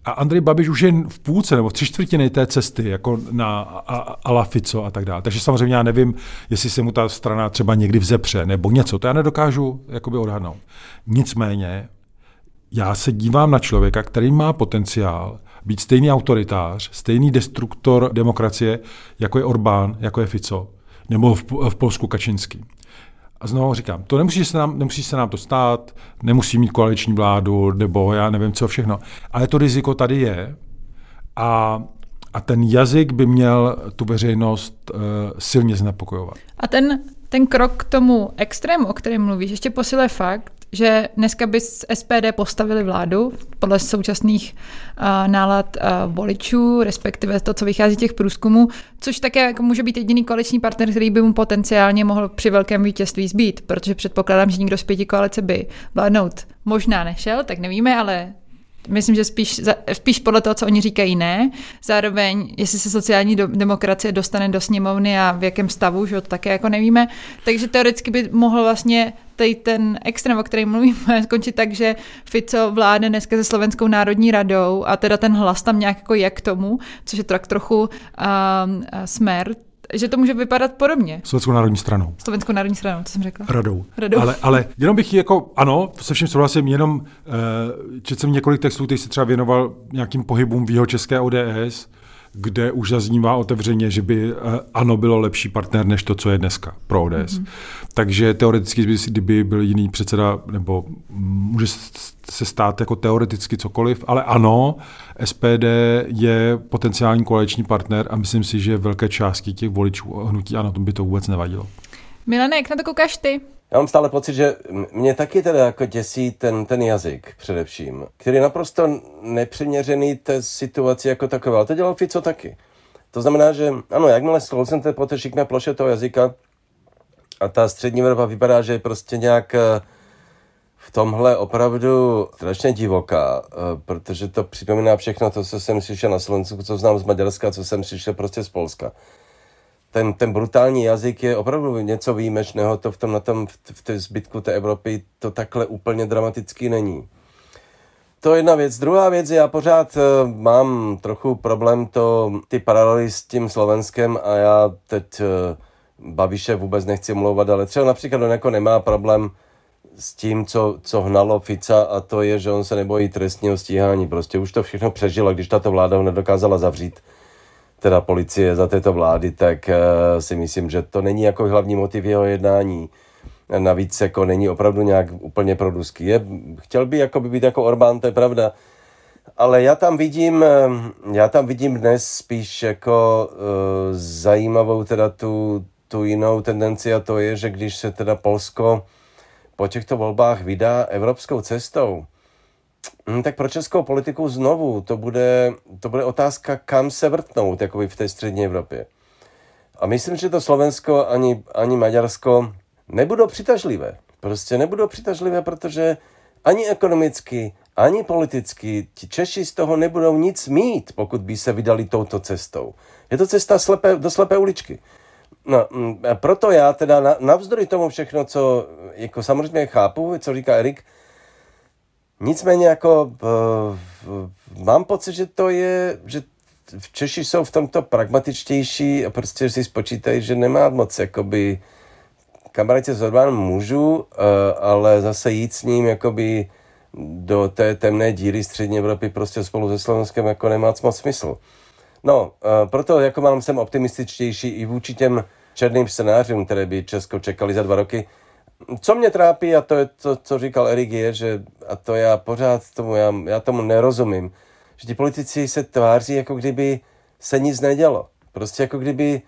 [0.04, 3.60] A Andrej Babiš už je v půlce nebo v tři čtvrtiny té cesty, jako na
[4.24, 5.22] Ala Fico a tak dále.
[5.22, 6.14] Takže samozřejmě já nevím,
[6.50, 8.98] jestli se mu ta strana třeba někdy vzepře nebo něco.
[8.98, 10.56] To já nedokážu jakoby odhadnout.
[11.06, 11.88] Nicméně
[12.72, 18.78] já se dívám na člověka, který má potenciál být stejný autoritář, stejný destruktor demokracie,
[19.18, 20.70] jako je Orbán, jako je Fico,
[21.08, 22.64] nebo v, v Polsku Kačinský.
[23.40, 27.14] A znovu říkám, to nemusí se, nám, nemusí se nám to stát, nemusí mít koaliční
[27.14, 28.98] vládu, nebo já nevím co všechno,
[29.30, 30.56] ale to riziko tady je
[31.36, 31.82] a,
[32.32, 35.00] a ten jazyk by měl tu veřejnost uh,
[35.38, 36.34] silně znepokojovat.
[36.58, 41.46] A ten, ten krok k tomu extrému, o kterém mluvíš, ještě posiluje fakt, že dneska
[41.46, 47.96] by z SPD postavili vládu podle současných uh, nálad uh, voličů, respektive to, co vychází
[47.96, 48.68] těch průzkumů,
[49.00, 52.82] což také jako může být jediný koaliční partner, který by mu potenciálně mohl při velkém
[52.82, 57.96] vítězství zbýt, protože předpokládám, že nikdo z pěti koalice by vládnout možná nešel, tak nevíme,
[57.96, 58.32] ale
[58.88, 59.60] Myslím, že spíš,
[59.92, 61.50] spíš podle toho, co oni říkají, ne.
[61.84, 66.52] Zároveň, jestli se sociální demokracie dostane do sněmovny a v jakém stavu, že to také
[66.52, 67.08] jako nevíme.
[67.44, 72.70] Takže teoreticky by mohl vlastně tady ten extrém, o kterém mluvíme, skončit tak, že Fico
[72.70, 76.40] vládne dneska se Slovenskou národní radou a teda ten hlas tam nějak jako je k
[76.40, 77.88] tomu, což je tak trochu uh,
[79.04, 79.54] smer,
[79.94, 81.20] že to může vypadat podobně.
[81.24, 82.14] Slovenskou národní stranou.
[82.18, 83.46] Slovenskou národní stranou, co jsem řekla.
[83.48, 83.84] Radou.
[83.98, 84.18] Radou.
[84.18, 87.04] Ale, ale jenom bych jako, ano, se vším souhlasím, jenom uh,
[88.02, 91.88] četl jsem několik textů, který se třeba věnoval nějakým pohybům v jeho české ODS,
[92.32, 96.38] kde už zaznívá otevřeně, že by eh, ANO bylo lepší partner než to, co je
[96.38, 97.14] dneska pro ODS.
[97.14, 97.46] Mm-hmm.
[97.94, 101.66] Takže teoreticky, kdyby byl jiný předseda, nebo může
[102.30, 104.76] se stát jako teoreticky cokoliv, ale ano,
[105.24, 105.64] SPD
[106.06, 110.92] je potenciální koaliční partner a myslím si, že velké části těch voličů hnutí ANO by
[110.92, 111.66] to vůbec nevadilo.
[112.26, 113.40] Milene, jak na to koukáš ty?
[113.70, 114.56] Já mám stále pocit, že
[114.92, 121.08] mě taky teda jako děsí ten, ten jazyk především, který je naprosto nepřiměřený té situaci
[121.08, 121.56] jako takové.
[121.56, 122.56] Ale to dělal Fico taky.
[123.10, 126.34] To znamená, že ano, jakmile sklouznete po té šikmé ploše toho jazyka
[127.40, 129.80] a ta střední vrba vypadá, že je prostě nějak eh,
[130.76, 136.18] v tomhle opravdu strašně divoká, eh, protože to připomíná všechno to, co jsem slyšel na
[136.18, 138.92] Slovensku, co znám z Maďarska, co jsem slyšel prostě z Polska
[139.90, 143.98] ten, ten brutální jazyk je opravdu něco výjimečného, to v tom, na tom, v, té
[143.98, 147.08] zbytku té Evropy to takhle úplně dramatický není.
[148.20, 148.78] To je jedna věc.
[148.78, 154.34] Druhá věc, já pořád uh, mám trochu problém to, ty paralely s tím Slovenskem a
[154.34, 155.20] já teď
[156.04, 159.30] Babiše vůbec nechci mlouvat, ale třeba například on jako nemá problém
[159.96, 164.08] s tím, co, co hnalo Fica a to je, že on se nebojí trestního stíhání.
[164.08, 167.00] Prostě už to všechno přežil a když tato vláda ho nedokázala zavřít,
[167.78, 172.04] teda policie za této vlády, tak uh, si myslím, že to není jako hlavní motiv
[172.04, 172.88] jeho jednání.
[173.58, 176.06] Navíc jako není opravdu nějak úplně produský.
[176.06, 176.26] Je,
[176.60, 178.52] chtěl by jako by být jako Orbán, to je pravda.
[179.36, 180.68] Ale já tam vidím, eh,
[181.12, 183.38] já tam vidím dnes spíš jako uh,
[183.92, 188.86] zajímavou teda tu, tu jinou tendenci a to je, že když se teda Polsko
[189.56, 192.06] po těchto volbách vydá evropskou cestou,
[193.06, 197.88] Hmm, tak pro českou politiku znovu to bude, to bude otázka, kam se vrtnout jakoby
[197.88, 198.86] v té střední Evropě.
[199.78, 202.52] A myslím, že to Slovensko ani, ani Maďarsko
[202.88, 203.98] nebudou přitažlivé.
[204.20, 205.96] Prostě nebudou přitažlivé, protože
[206.44, 211.84] ani ekonomicky, ani politicky ti Češi z toho nebudou nic mít, pokud by se vydali
[211.84, 212.74] touto cestou.
[213.10, 214.78] Je to cesta slepé, do slepé uličky.
[215.44, 220.84] No, mm, proto já teda navzdory tomu všechno, co jako samozřejmě chápu, co říká Erik,
[222.20, 226.22] Nicméně jako uh, mám pocit, že to je, že
[226.78, 231.62] v Češi jsou v tomto pragmatičtější a prostě si spočítají, že nemá moc jakoby
[232.52, 234.04] kamarádě s Orbánem můžu, uh,
[234.60, 236.50] ale zase jít s ním jakoby
[237.14, 241.38] do té temné díry střední Evropy prostě spolu se Slovenskem jako nemá moc smysl.
[242.02, 245.24] No, uh, proto jako mám jsem optimističtější i vůči těm
[245.54, 248.08] černým scénářům, které by Česko čekali za dva roky,
[248.80, 252.16] co mě trápí, a to je to, co říkal Erik, je, že, a to já
[252.16, 254.32] pořád tomu, já, já tomu nerozumím,
[254.76, 256.80] že ti politici se tváří, jako kdyby
[257.18, 258.08] se nic nedělo.
[258.32, 259.22] Prostě jako kdyby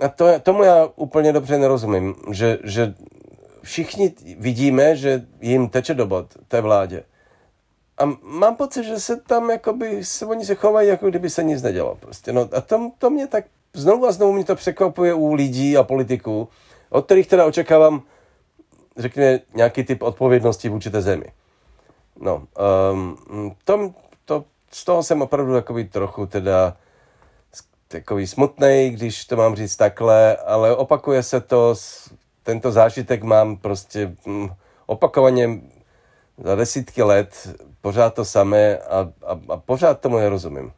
[0.00, 2.94] a to, tomu já úplně dobře nerozumím, že, že
[3.62, 7.02] všichni vidíme, že jim teče do bod té vládě.
[7.98, 11.62] A mám pocit, že se tam, jakoby, se, oni se chovají, jako kdyby se nic
[11.62, 11.96] nedělo.
[12.00, 12.32] Prostě.
[12.32, 13.44] No, a to, to mě tak,
[13.74, 16.48] znovu a znovu mě to překvapuje u lidí a politiků,
[16.90, 18.02] od kterých teda očekávám,
[18.96, 21.26] řekněme, nějaký typ odpovědnosti vůči té zemi.
[22.20, 22.46] No,
[22.92, 23.94] um, to,
[24.24, 26.76] to, z toho jsem opravdu takový trochu teda
[27.88, 31.74] takový smutný, když to mám říct takhle, ale opakuje se to,
[32.42, 34.48] tento zážitek mám prostě hm,
[34.86, 35.60] opakovaně
[36.44, 40.72] za desítky let, pořád to samé a, a, a pořád tomu nerozumím.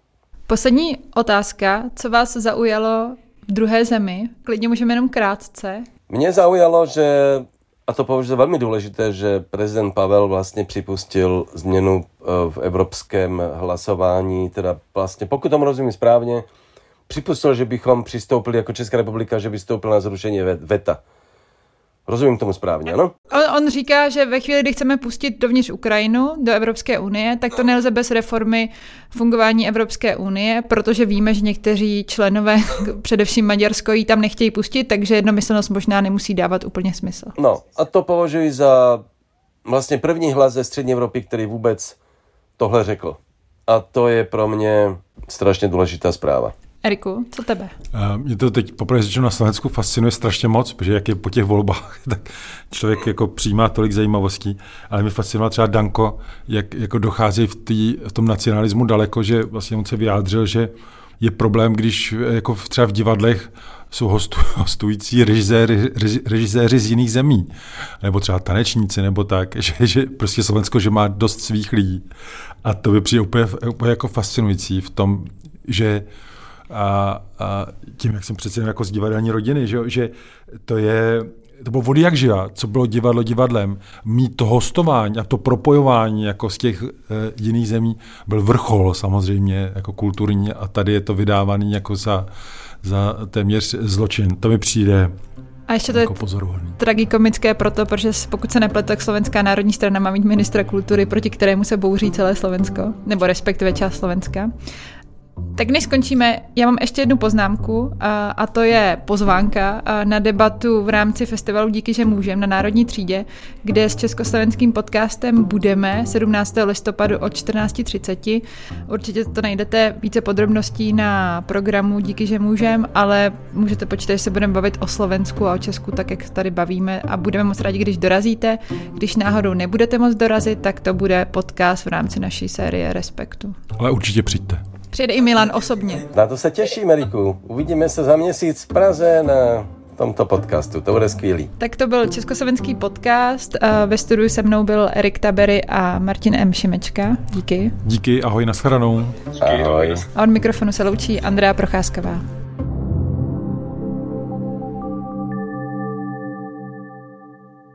[0.46, 3.16] Poslední otázka, co vás zaujalo
[3.48, 4.28] v druhé zemi?
[4.44, 5.84] Klidně můžeme jenom krátce.
[6.08, 7.06] Mě zaujalo, že,
[7.86, 13.42] a to považuji za velmi důležité, že prezident Pavel vlastně připustil změnu eh, v evropském
[13.54, 16.42] hlasování, teda vlastně, pokud tomu rozumím správně,
[17.08, 20.98] připustil, že bychom přistoupili jako Česká republika, že by stoupil na zrušení VETA.
[22.08, 23.12] Rozumím tomu správně, ano?
[23.32, 27.56] On, on říká, že ve chvíli, kdy chceme pustit dovnitř Ukrajinu do Evropské unie, tak
[27.56, 28.68] to nelze bez reformy
[29.10, 32.56] fungování Evropské unie, protože víme, že někteří členové,
[33.02, 37.26] především Maďarsko, ji tam nechtějí pustit, takže jednomyslnost možná nemusí dávat úplně smysl.
[37.38, 39.04] No a to považuji za
[39.64, 41.96] vlastně první hlas ze střední Evropy, který vůbec
[42.56, 43.16] tohle řekl.
[43.66, 44.96] A to je pro mě
[45.28, 46.52] strašně důležitá zpráva.
[46.82, 47.68] Eriku, co tebe?
[47.94, 51.30] Uh, mě to teď poprvé řečeno na Slovensku fascinuje strašně moc, protože jak je po
[51.30, 52.30] těch volbách, tak
[52.70, 54.58] člověk jako přijímá tolik zajímavostí,
[54.90, 56.18] ale mi fascinoval třeba Danko,
[56.48, 60.68] jak jako dochází v, tý, v tom nacionalismu daleko, že vlastně on se vyjádřil, že
[61.20, 63.52] je problém, když jako třeba v divadlech
[63.90, 65.90] jsou hostu, hostující režiséři,
[66.26, 67.48] režiséři z jiných zemí,
[68.02, 72.04] nebo třeba tanečníci, nebo tak, že, že prostě Slovensko, že má dost svých lidí.
[72.64, 75.24] A to by přijde úplně, úplně jako fascinující v tom,
[75.68, 76.04] že
[76.70, 77.66] a, a
[77.96, 80.10] tím, jak jsem přece jako z divadelní rodiny, že, že
[80.64, 81.24] to je,
[81.64, 83.78] to bylo vody jak živa, co bylo divadlo divadlem.
[84.04, 86.86] Mít to hostování a to propojování jako z těch e,
[87.40, 87.96] jiných zemí
[88.26, 92.26] byl vrchol samozřejmě jako kulturní a tady je to vydávaný jako za,
[92.82, 94.36] za téměř zločin.
[94.36, 95.10] To mi přijde
[95.68, 96.74] a ještě to jako je pozoruhodný.
[96.76, 101.30] tragikomické proto, protože pokud se nepletu, tak Slovenská národní strana má mít ministra kultury, proti
[101.30, 104.50] kterému se bouří celé Slovensko, nebo respektive část Slovenska.
[105.54, 110.84] Tak než skončíme, já mám ještě jednu poznámku a, a to je pozvánka na debatu
[110.84, 113.24] v rámci festivalu Díky, že můžem na Národní třídě,
[113.62, 116.54] kde s československým podcastem budeme 17.
[116.64, 118.42] listopadu od 14.30.
[118.88, 124.30] Určitě to najdete více podrobností na programu Díky, že můžem, ale můžete počítat, že se
[124.30, 127.78] budeme bavit o Slovensku a o Česku, tak jak tady bavíme a budeme moc rádi,
[127.78, 128.58] když dorazíte.
[128.94, 133.54] Když náhodou nebudete moc dorazit, tak to bude podcast v rámci naší série Respektu.
[133.78, 134.67] Ale určitě přijďte.
[134.90, 136.02] Přijede i Milan osobně.
[136.14, 137.38] Na to se těším, Eriku.
[137.42, 139.66] Uvidíme se za měsíc v Praze na
[139.96, 140.80] tomto podcastu.
[140.80, 141.50] To bude skvělý.
[141.58, 143.56] Tak to byl Československý podcast.
[143.86, 146.52] Ve studiu se mnou byl Erik Tabery a Martin M.
[146.52, 147.16] Šimečka.
[147.30, 147.70] Díky.
[147.84, 149.06] Díky, ahoj, nashledanou.
[149.40, 149.94] Ahoj.
[150.16, 152.20] A od mikrofonu se loučí Andrea Procházková.